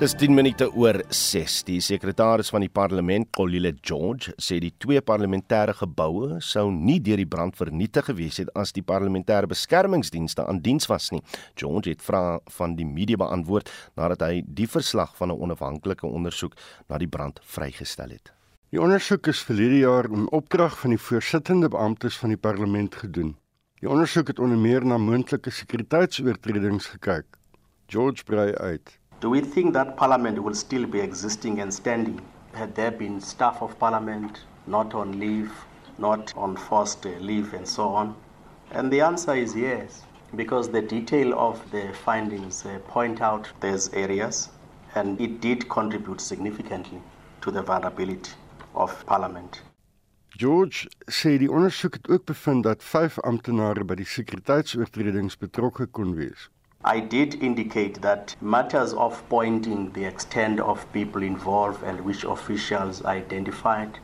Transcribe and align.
Dis 0.00 0.14
10 0.16 0.32
minute 0.32 0.64
oor 0.80 0.96
6. 1.12 1.58
Die 1.68 1.82
sekretaris 1.84 2.48
van 2.48 2.62
die 2.64 2.70
parlement, 2.72 3.26
Kolile 3.36 3.74
George, 3.84 4.32
sê 4.40 4.56
die 4.56 4.70
twee 4.80 5.02
parlementêre 5.04 5.74
geboue 5.76 6.38
sou 6.40 6.70
nie 6.72 6.96
deur 7.04 7.20
die 7.20 7.28
brand 7.28 7.58
vernietig 7.58 8.06
gewees 8.08 8.38
het 8.40 8.48
as 8.56 8.72
die 8.72 8.80
parlementêre 8.80 9.50
beskermingsdienste 9.50 10.46
aan 10.48 10.62
diens 10.64 10.88
was 10.88 11.10
nie. 11.12 11.20
George 11.60 11.92
het 11.92 12.00
vrae 12.00 12.38
van 12.56 12.78
die 12.78 12.86
media 12.88 13.20
beantwoord 13.20 13.68
nadat 14.00 14.24
hy 14.24 14.38
die 14.46 14.70
verslag 14.72 15.12
van 15.18 15.34
'n 15.34 15.36
onafhanklike 15.36 16.06
ondersoek 16.08 16.56
na 16.88 16.96
die 16.96 17.10
brand 17.16 17.42
vrygestel 17.44 18.08
het. 18.16 18.32
Die 18.72 18.80
ondersoek 18.80 19.26
is 19.26 19.44
verlede 19.44 19.84
jaar 19.84 20.08
in 20.08 20.32
opdrag 20.32 20.78
van 20.80 20.96
die 20.96 21.02
voorsittende 21.08 21.68
beamptes 21.68 22.16
van 22.16 22.32
die 22.32 22.40
parlement 22.40 22.94
gedoen. 22.94 23.36
Die 23.80 23.90
ondersoek 23.90 24.28
het 24.28 24.38
onder 24.38 24.58
meer 24.58 24.80
na 24.80 24.96
moontlike 24.96 25.50
sekuriteitsoortredings 25.50 26.86
gekyk. 26.86 27.26
George 27.86 28.24
brei 28.24 28.54
uit 28.54 28.99
Do 29.20 29.28
we 29.28 29.42
think 29.42 29.74
that 29.74 29.98
Parliament 29.98 30.42
will 30.42 30.54
still 30.54 30.86
be 30.86 30.98
existing 31.00 31.60
and 31.60 31.72
standing 31.74 32.22
had 32.54 32.74
there 32.74 32.90
been 32.90 33.20
staff 33.20 33.60
of 33.60 33.78
Parliament 33.78 34.44
not 34.66 34.94
on 34.94 35.20
leave, 35.20 35.52
not 35.98 36.32
on 36.36 36.56
forced 36.56 37.04
leave, 37.04 37.52
and 37.52 37.68
so 37.68 37.88
on? 37.88 38.14
And 38.70 38.90
the 38.90 39.02
answer 39.02 39.34
is 39.34 39.54
yes, 39.54 40.04
because 40.34 40.70
the 40.70 40.80
detail 40.80 41.38
of 41.38 41.60
the 41.70 41.92
findings 42.04 42.64
uh, 42.64 42.78
point 42.88 43.20
out 43.20 43.50
these 43.60 43.92
areas, 43.92 44.48
and 44.94 45.20
it 45.20 45.42
did 45.42 45.68
contribute 45.68 46.22
significantly 46.22 47.02
to 47.42 47.50
the 47.50 47.60
vulnerability 47.60 48.32
of 48.74 49.04
Parliament. 49.04 49.60
George 50.38 50.88
sê 51.12 51.36
die 51.36 51.50
ondersoek 51.52 51.98
het 51.98 52.08
ook 52.08 52.24
bevind 52.24 52.64
dat 52.64 52.82
5 52.82 53.18
amptenare 53.28 53.84
by 53.84 53.98
die 54.00 54.08
sekuriteitsoortredings 54.08 55.36
betrokke 55.36 55.86
kon 55.86 56.14
wees. 56.16 56.48
I 56.82 56.98
did 56.98 57.42
indicate 57.42 58.00
that 58.00 58.34
matters 58.40 58.94
of 58.94 59.22
pointing 59.28 59.92
the 59.92 60.06
extent 60.06 60.60
of 60.60 60.90
people 60.94 61.22
involved 61.22 61.82
and 61.82 62.00
which 62.00 62.24
officials 62.24 63.04
identified 63.04 63.98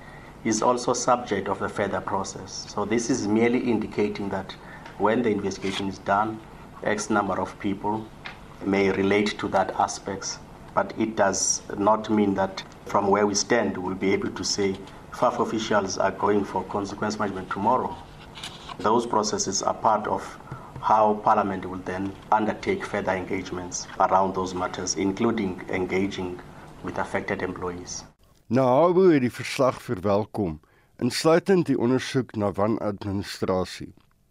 is 0.44 0.60
also 0.60 0.92
subject 0.92 1.48
of 1.48 1.62
a 1.62 1.70
further 1.70 2.02
process. 2.02 2.66
So 2.68 2.84
this 2.84 3.08
is 3.08 3.26
merely 3.26 3.60
indicating 3.60 4.28
that 4.28 4.52
when 4.98 5.22
the 5.22 5.30
investigation 5.30 5.88
is 5.88 5.96
done, 6.00 6.38
X 6.82 7.08
number 7.08 7.40
of 7.40 7.58
people 7.60 8.06
may 8.62 8.90
relate 8.90 9.38
to 9.38 9.48
that 9.48 9.70
aspects, 9.80 10.38
but 10.74 10.92
it 10.98 11.16
does 11.16 11.62
not 11.78 12.10
mean 12.10 12.34
that 12.34 12.62
from 12.84 13.06
where 13.06 13.26
we 13.26 13.34
stand, 13.34 13.78
we'll 13.78 13.94
be 13.94 14.12
able 14.12 14.30
to 14.32 14.44
say 14.44 14.76
five 15.12 15.40
officials 15.40 15.96
are 15.96 16.10
going 16.10 16.44
for 16.44 16.62
consequence 16.64 17.18
management 17.18 17.48
tomorrow. 17.48 17.96
Those 18.80 19.06
processes 19.06 19.62
are 19.62 19.72
part 19.72 20.06
of 20.06 20.22
how 20.86 21.14
Parliament 21.24 21.64
will 21.66 21.82
then 21.84 22.12
undertake 22.30 22.84
further 22.86 23.10
engagements 23.10 23.88
around 23.98 24.34
those 24.36 24.54
matters, 24.54 24.94
including 24.94 25.60
engaging 25.68 26.38
with 26.84 26.98
affected 26.98 27.42
employees. 27.42 28.04
Nou 28.46 29.10
het 29.10 29.24
die 29.24 29.30
verslag 29.30 29.80
verwelkom, 29.82 30.60
insluitend 31.02 31.66
die 31.66 31.78
ondersoek 31.78 32.36
na 32.38 32.52
wanadministrasie. 32.54 33.88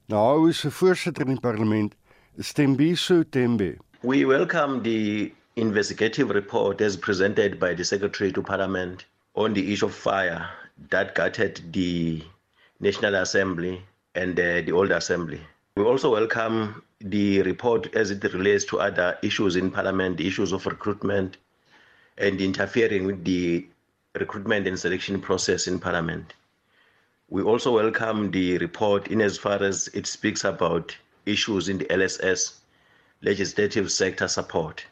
Nou 0.08 0.50
is 0.50 0.62
se 0.64 0.72
voorsitter 0.72 1.28
in 1.28 1.36
die 1.36 1.44
parlement, 1.44 1.96
Stembiso 2.40 3.24
Tembe. 3.30 3.76
We 4.02 4.24
welcome 4.26 4.82
the 4.84 5.34
investigative 5.56 6.32
report 6.34 6.80
as 6.82 6.96
presented 6.96 7.60
by 7.60 7.74
the 7.74 7.84
Secretary 7.84 8.32
to 8.32 8.42
Parliament 8.42 9.04
on 9.34 9.54
the 9.54 9.74
issue 9.74 9.90
of 9.90 9.94
fire 9.94 10.48
that 10.90 11.16
gutted 11.16 11.60
the 11.74 12.24
National 12.80 13.16
Assembly 13.16 13.82
and 14.14 14.40
uh, 14.40 14.62
the 14.64 14.72
Old 14.72 14.92
Assembly. 14.92 15.42
We 15.78 15.84
also 15.84 16.10
welcome 16.14 16.84
the 17.02 17.42
report 17.42 17.94
as 17.98 18.10
it 18.10 18.24
relates 18.24 18.64
to 18.66 18.80
other 18.80 19.18
issues 19.22 19.58
in 19.58 19.72
Parliament, 19.72 20.16
the 20.16 20.26
issues 20.26 20.54
of 20.54 20.66
recruitment 20.66 21.36
and 22.18 22.40
interfering 22.40 23.06
with 23.06 23.26
the 23.26 23.68
recruitment 24.18 24.68
and 24.68 24.80
selection 24.80 25.20
process 25.20 25.68
in 25.68 25.80
Parliament. 25.80 26.34
We 27.30 27.42
also 27.42 27.74
welcome 27.74 28.32
the 28.32 28.58
report 28.60 29.10
in 29.10 29.20
as 29.20 29.38
far 29.38 29.62
as 29.62 29.90
it 29.90 30.08
speaks 30.08 30.46
about 30.46 30.96
issues 31.26 31.68
in 31.68 31.80
the 31.80 31.86
LSS, 31.86 32.60
legislative 33.22 33.92
sector 33.92 34.30
support. 34.30 34.86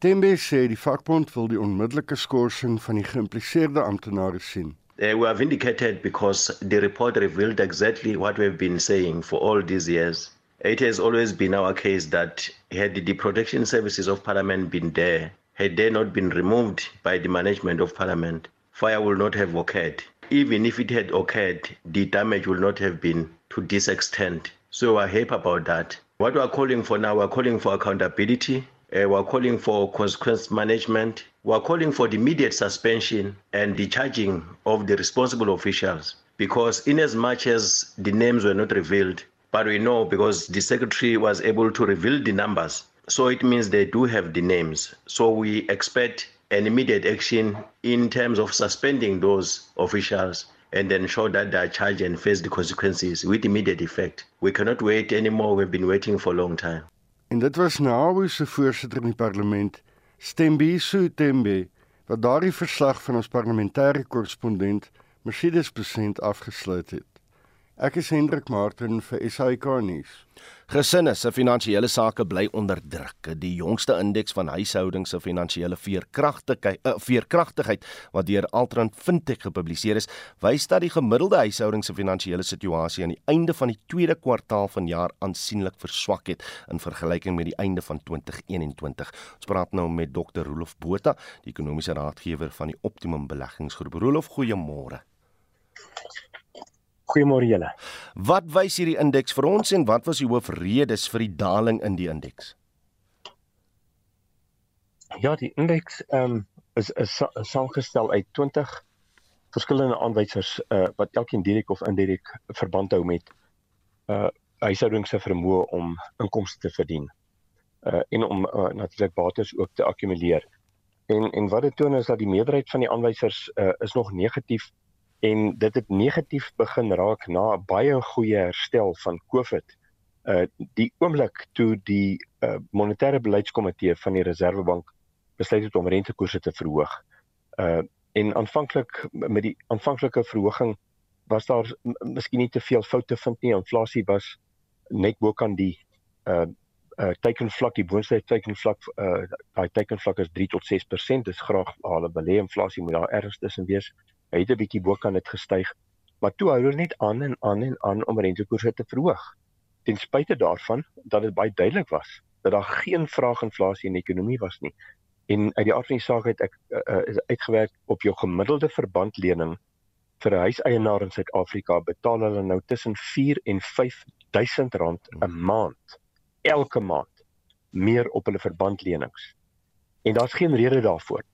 Tembe 0.00 0.34
sê 0.36 0.66
die 0.66 0.76
vakbond 0.76 1.30
wil 1.36 1.46
die 1.54 1.60
onmiddellike 1.60 2.18
skorsing 2.18 2.82
van 2.82 2.98
die 2.98 3.06
geïmpliseerde 3.06 3.86
amptenare 3.86 4.42
sien. 4.42 4.74
Uh, 5.02 5.14
we 5.14 5.26
are 5.26 5.34
vindicated 5.34 6.00
because 6.00 6.46
the 6.62 6.80
report 6.80 7.16
revealed 7.16 7.60
exactly 7.60 8.16
what 8.16 8.38
we've 8.38 8.56
been 8.56 8.80
saying 8.80 9.20
for 9.20 9.38
all 9.40 9.60
these 9.60 9.86
years. 9.86 10.30
It 10.60 10.80
has 10.80 10.98
always 10.98 11.34
been 11.34 11.52
our 11.52 11.74
case 11.74 12.06
that 12.06 12.48
had 12.72 12.94
the 12.94 13.12
protection 13.12 13.66
services 13.66 14.08
of 14.08 14.24
Parliament 14.24 14.70
been 14.70 14.90
there, 14.92 15.32
had 15.52 15.76
they 15.76 15.90
not 15.90 16.14
been 16.14 16.30
removed 16.30 16.88
by 17.02 17.18
the 17.18 17.28
management 17.28 17.80
of 17.80 17.94
Parliament, 17.94 18.48
fire 18.72 19.00
would 19.00 19.18
not 19.18 19.34
have 19.34 19.54
occurred. 19.54 20.02
Even 20.30 20.64
if 20.64 20.80
it 20.80 20.90
had 20.90 21.10
occurred, 21.10 21.68
the 21.84 22.06
damage 22.06 22.46
would 22.46 22.60
not 22.60 22.78
have 22.78 22.98
been 22.98 23.28
to 23.50 23.60
this 23.60 23.88
extent. 23.88 24.50
So 24.70 24.94
we're 24.94 25.06
happy 25.06 25.34
about 25.34 25.66
that. 25.66 25.98
What 26.16 26.34
we're 26.34 26.48
calling 26.48 26.82
for 26.82 26.96
now, 26.96 27.16
we're 27.16 27.28
calling 27.28 27.58
for 27.58 27.74
accountability, 27.74 28.66
uh, 28.94 29.08
we're 29.08 29.24
calling 29.24 29.58
for 29.58 29.92
consequence 29.92 30.50
management, 30.50 31.24
we're 31.46 31.60
calling 31.68 31.92
for 31.92 32.06
the 32.08 32.16
immediate 32.16 32.54
suspension 32.54 33.34
and 33.52 33.76
the 33.76 33.86
charging 33.86 34.42
of 34.64 34.86
the 34.86 34.96
responsible 34.96 35.54
officials 35.54 36.16
because 36.36 36.86
in 36.86 36.98
as 36.98 37.14
much 37.14 37.46
as 37.46 37.94
the 37.96 38.12
names 38.12 38.44
were 38.44 38.58
not 38.62 38.70
revealed 38.72 39.24
But 39.56 39.66
we 39.66 39.78
know 39.78 40.04
because 40.04 40.48
the 40.48 40.60
secretary 40.60 41.16
was 41.16 41.40
able 41.40 41.70
to 41.70 41.86
reveal 41.86 42.22
the 42.22 42.32
numbers. 42.32 42.84
So 43.08 43.28
it 43.28 43.42
means 43.42 43.70
they 43.70 43.86
do 43.86 44.04
have 44.04 44.34
the 44.34 44.42
names. 44.42 44.94
So 45.06 45.30
we 45.30 45.66
expect 45.70 46.28
an 46.50 46.66
immediate 46.66 47.06
action 47.06 47.56
in 47.82 48.10
terms 48.10 48.38
of 48.38 48.52
suspending 48.52 49.20
those 49.20 49.68
officials 49.78 50.44
and 50.74 50.92
ensure 50.92 51.30
that 51.30 51.52
they 51.52 51.58
are 51.58 51.68
charged 51.68 52.02
and 52.02 52.20
face 52.20 52.42
the 52.42 52.50
consequences 52.50 53.24
with 53.24 53.46
immediate 53.46 53.80
effect. 53.80 54.24
We 54.42 54.52
cannot 54.52 54.82
wait 54.82 55.12
anymore. 55.12 55.56
We've 55.56 55.70
been 55.70 55.86
waiting 55.86 56.18
for 56.18 56.34
a 56.34 56.36
long 56.36 56.56
time. 56.56 56.82
En 57.28 57.38
dit 57.38 57.56
was 57.56 57.78
nou 57.78 58.28
se 58.28 58.46
voorsitter 58.46 58.98
in 58.98 59.04
die 59.04 59.14
parlement, 59.14 59.80
Stembiso 60.18 61.08
Tembe, 61.14 61.68
wat 62.06 62.22
daardie 62.22 62.52
verslag 62.52 63.02
van 63.02 63.18
ons 63.20 63.28
parlementêre 63.28 64.04
korrespondent, 64.08 64.90
Mercedes 65.22 65.72
Besent 65.72 66.20
afgesluit 66.20 66.90
het. 66.90 67.15
Ek 67.76 67.98
is 68.00 68.08
Hendrik 68.08 68.46
Martin 68.48 69.02
vir 69.04 69.20
SAK 69.28 69.66
nuus. 69.84 70.08
Gesinne 70.72 71.12
se 71.12 71.28
finansiële 71.28 71.90
sake 71.92 72.24
bly 72.24 72.46
onder 72.56 72.78
druk. 72.80 73.28
Die 73.36 73.50
jongste 73.58 73.98
indeks 74.00 74.32
van 74.32 74.48
huishoudings 74.48 75.10
se 75.12 75.18
finansiële 75.20 75.76
veerkragtigheid, 75.76 76.80
uh, 76.88 76.94
veerkragtigheid 77.04 77.84
wat 78.16 78.30
deur 78.30 78.46
Altran 78.56 78.88
Fintech 78.96 79.42
gepubliseer 79.44 80.00
is, 80.00 80.08
wys 80.40 80.64
dat 80.72 80.86
die 80.86 80.90
gemiddelde 80.94 81.42
huishouding 81.42 81.84
se 81.84 81.92
finansiële 81.92 82.46
situasie 82.48 83.04
aan 83.04 83.12
die 83.12 83.20
einde 83.28 83.52
van 83.58 83.74
die 83.74 83.76
tweede 83.92 84.16
kwartaal 84.16 84.72
van 84.72 84.88
jaar 84.88 85.12
aansienlik 85.20 85.76
verswak 85.82 86.30
het 86.32 86.46
in 86.72 86.80
vergelyking 86.80 87.36
met 87.36 87.50
die 87.50 87.58
einde 87.60 87.84
van 87.84 88.00
2021. 88.08 89.10
Ons 89.36 89.50
praat 89.52 89.76
nou 89.76 89.84
met 89.92 90.16
Dr. 90.16 90.48
Rolof 90.48 90.72
Botha, 90.80 91.12
die 91.44 91.52
ekonomiese 91.52 91.92
raadgewer 92.00 92.56
van 92.56 92.72
die 92.72 92.80
Optimum 92.88 93.28
Beleggingsgroep. 93.28 94.00
Rolof, 94.00 94.32
goeiemôre. 94.32 95.02
Goeiemôre 97.06 97.46
julle. 97.46 97.70
Wat 98.28 98.46
wys 98.54 98.76
hierdie 98.80 98.98
indeks 98.98 99.34
vir 99.36 99.46
ons 99.46 99.72
en 99.76 99.84
wat 99.86 100.06
was 100.08 100.18
die 100.22 100.26
hoofredes 100.30 101.06
vir 101.12 101.26
die 101.26 101.34
daling 101.38 101.78
in 101.86 101.98
die 101.98 102.08
indeks? 102.10 102.54
Ja, 105.22 105.36
die 105.38 105.52
indeks 105.54 106.02
ehm 106.08 106.40
um, 106.40 106.40
is 106.76 106.90
is 107.00 107.14
saamgestel 107.48 108.10
uit 108.12 108.26
20 108.36 108.72
verskillende 109.56 109.98
aanwysers 110.04 110.58
uh, 110.68 110.88
wat 110.96 111.14
elkeen 111.16 111.42
direk 111.42 111.70
of 111.70 111.84
indirek 111.88 112.32
verband 112.60 112.92
hou 112.92 113.04
met 113.04 113.30
uh 114.12 114.28
huishoudings 114.64 115.10
se 115.12 115.18
vermoë 115.20 115.64
om 115.76 115.94
inkomste 116.24 116.58
te 116.64 116.70
verdien. 116.74 117.06
Uh 117.86 118.02
en 118.08 118.24
om 118.24 118.44
uh, 118.46 118.68
natuurlik 118.80 119.14
bates 119.14 119.54
ook 119.56 119.70
te 119.72 119.84
akkumuleer. 119.84 120.46
En 121.06 121.30
en 121.30 121.48
wat 121.48 121.62
dit 121.62 121.76
toon 121.76 121.94
is 121.94 122.06
dat 122.06 122.18
die 122.18 122.28
meerderheid 122.28 122.70
van 122.70 122.80
die 122.80 122.90
aanwysers 122.90 123.50
uh, 123.54 123.72
is 123.78 123.92
nog 123.92 124.12
negatief 124.12 124.70
en 125.20 125.58
dit 125.58 125.74
het 125.74 125.88
negatief 125.88 126.52
begin 126.56 126.92
raak 126.92 127.26
na 127.26 127.56
baie 127.56 128.00
goeie 128.02 128.36
herstel 128.36 128.94
van 129.02 129.20
COVID. 129.32 129.76
Uh 130.24 130.46
die 130.74 130.92
oomblik 130.98 131.46
toe 131.52 131.76
die 131.84 132.18
uh 132.44 132.58
monetêre 132.70 133.20
beleidskomitee 133.20 133.96
van 133.96 134.12
die 134.12 134.22
Reserwebank 134.22 134.92
besluit 135.36 135.64
het 135.64 135.74
om 135.74 135.88
rentekoerse 135.88 136.40
te 136.40 136.52
verhoog. 136.52 137.02
Uh 137.60 137.82
en 138.16 138.34
aanvanklik 138.34 139.08
met 139.12 139.42
die 139.42 139.56
aanvanklike 139.66 140.24
verhoging 140.24 140.76
was 141.28 141.46
daar 141.46 141.74
miskien 141.98 142.40
nie 142.40 142.48
te 142.48 142.60
veel 142.60 142.82
foute 142.82 143.16
vind 143.16 143.42
nie. 143.42 143.54
Inflasie 143.54 144.04
was 144.04 144.38
net 144.88 145.18
bo 145.18 145.32
kan 145.32 145.54
die 145.54 145.74
uh 146.24 146.46
uh 146.96 147.12
teikenvlak 147.20 147.74
die 147.76 147.84
boonste 147.84 148.22
teikenvlak 148.24 148.88
uh 148.96 149.24
daai 149.52 149.68
teikenvlak 149.68 150.18
is 150.24 150.30
3 150.32 150.46
tot 150.54 150.68
6%. 150.72 151.22
Dis 151.28 151.40
graag 151.40 151.74
hulle 151.82 152.10
belê 152.12 152.38
inflasie 152.40 152.82
moet 152.82 152.92
daar 152.92 153.08
ergens 153.18 153.38
tussen 153.38 153.66
wees. 153.66 153.92
Hy 154.36 154.42
het 154.44 154.50
'n 154.52 154.60
bietjie 154.60 154.80
bo 154.84 154.94
kan 155.00 155.14
dit 155.16 155.28
gestyg, 155.32 155.68
maar 156.20 156.34
toe 156.36 156.50
hou 156.50 156.60
hulle 156.60 156.76
net 156.76 156.94
aan 157.00 157.22
en 157.22 157.36
aan 157.40 157.62
en 157.62 157.76
aan 157.88 158.06
om 158.06 158.18
rentekoerse 158.20 158.72
te 158.72 158.84
verhoog. 158.84 159.22
Ten 159.88 159.96
spyte 159.96 160.36
daarvan 160.36 160.84
dat 161.04 161.22
dit 161.22 161.34
baie 161.34 161.52
duidelik 161.54 161.88
was 161.88 162.20
dat 162.42 162.52
daar 162.52 162.68
geen 162.84 163.08
vraaginflasie 163.08 163.88
in 163.88 163.96
die 163.96 164.02
ekonomie 164.02 164.38
was 164.38 164.58
nie. 164.60 164.74
En 165.26 165.54
uit 165.54 165.64
die 165.64 165.74
aard 165.74 165.86
van 165.86 165.96
die 165.96 166.04
saak 166.04 166.24
het 166.24 166.40
ek 166.40 166.58
uh, 166.68 166.80
uh, 166.84 167.16
uitgewerk 167.26 167.72
op 167.84 168.02
jou 168.02 168.14
gemiddelde 168.14 168.68
verbandlening 168.68 169.56
vir 170.18 170.32
'n 170.32 170.44
huiseienaar 170.44 171.02
in 171.02 171.10
Suid-Afrika 171.10 171.80
betaal 171.80 172.20
hulle 172.20 172.42
nou 172.42 172.60
tussen 172.66 172.96
4 172.96 173.40
en 173.44 173.60
5000 173.60 174.74
rand 174.74 175.08
'n 175.16 175.32
maand 175.32 175.98
elke 176.42 176.80
maand 176.80 177.24
meer 177.70 178.08
op 178.08 178.26
hulle 178.26 178.38
verbandlenings. 178.38 179.34
En 180.02 180.14
daar's 180.14 180.32
geen 180.32 180.56
rede 180.56 180.80
daarvoor. 180.80 181.24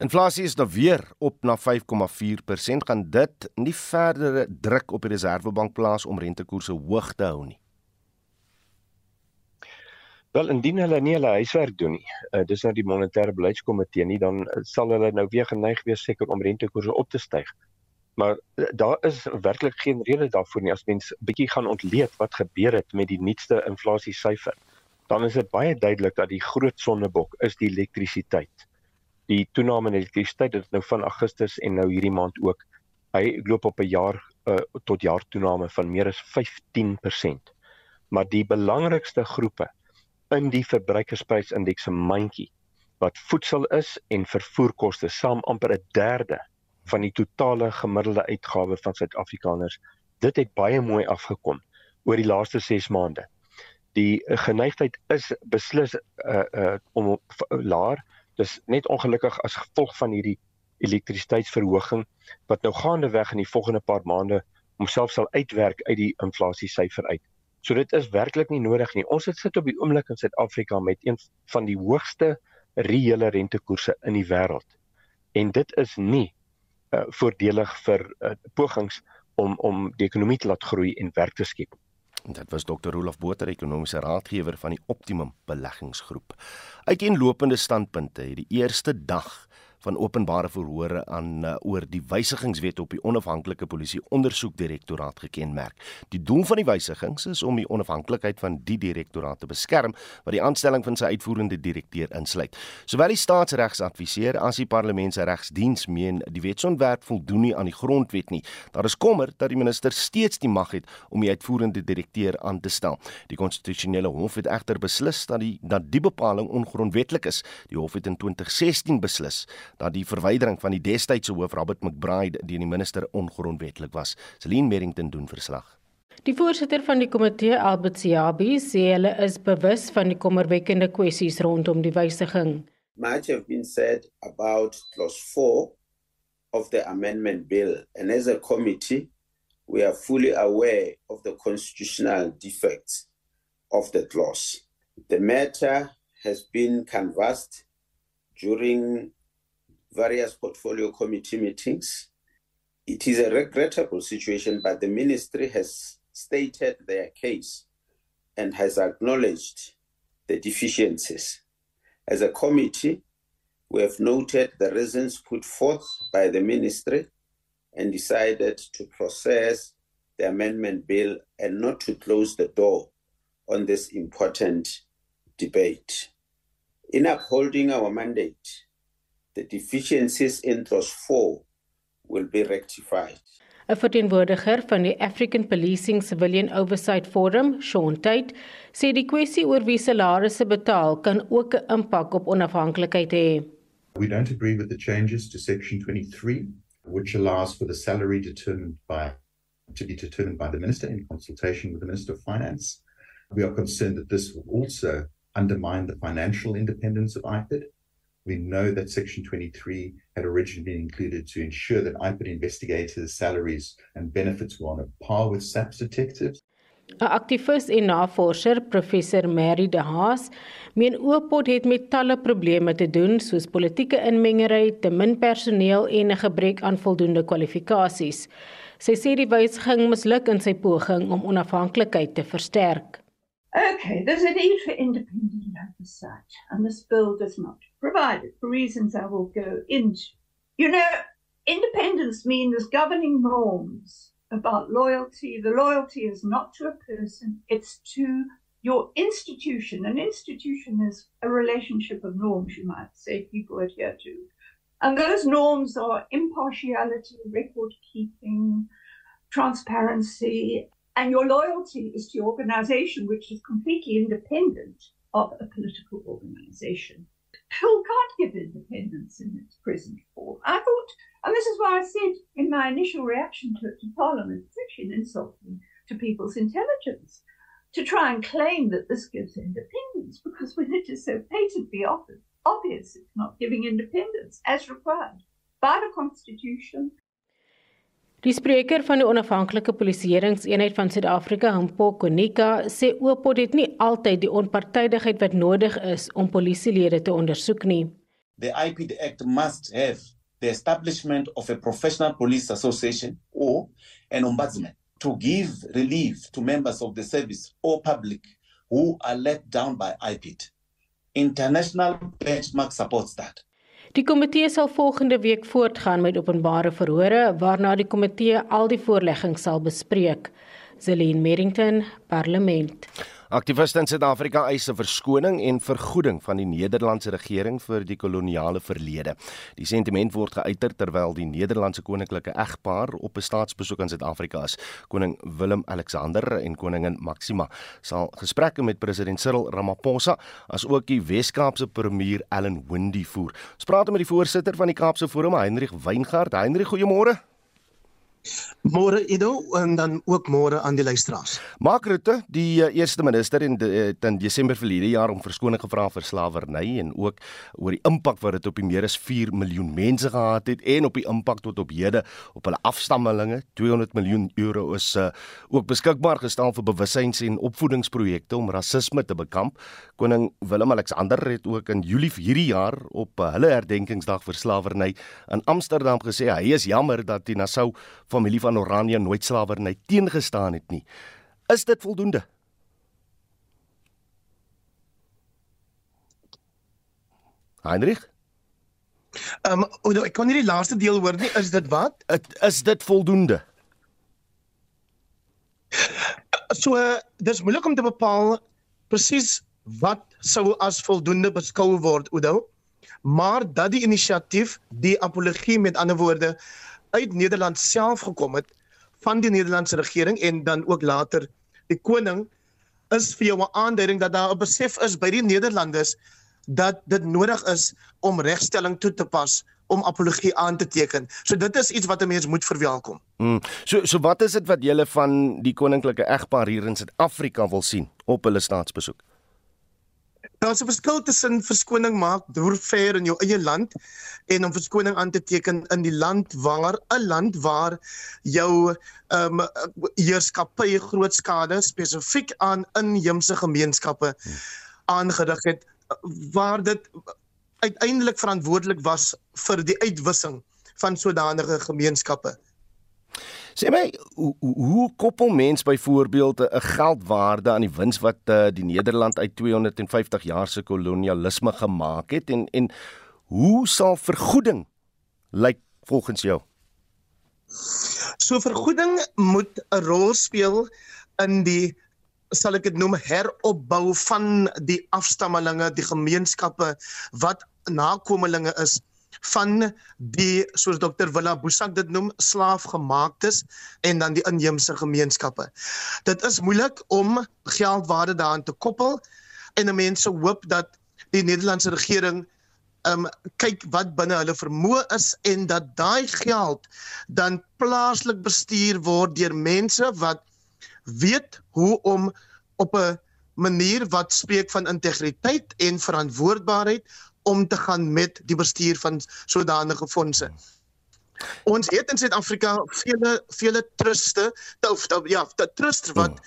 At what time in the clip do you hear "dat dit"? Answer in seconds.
416.46-417.04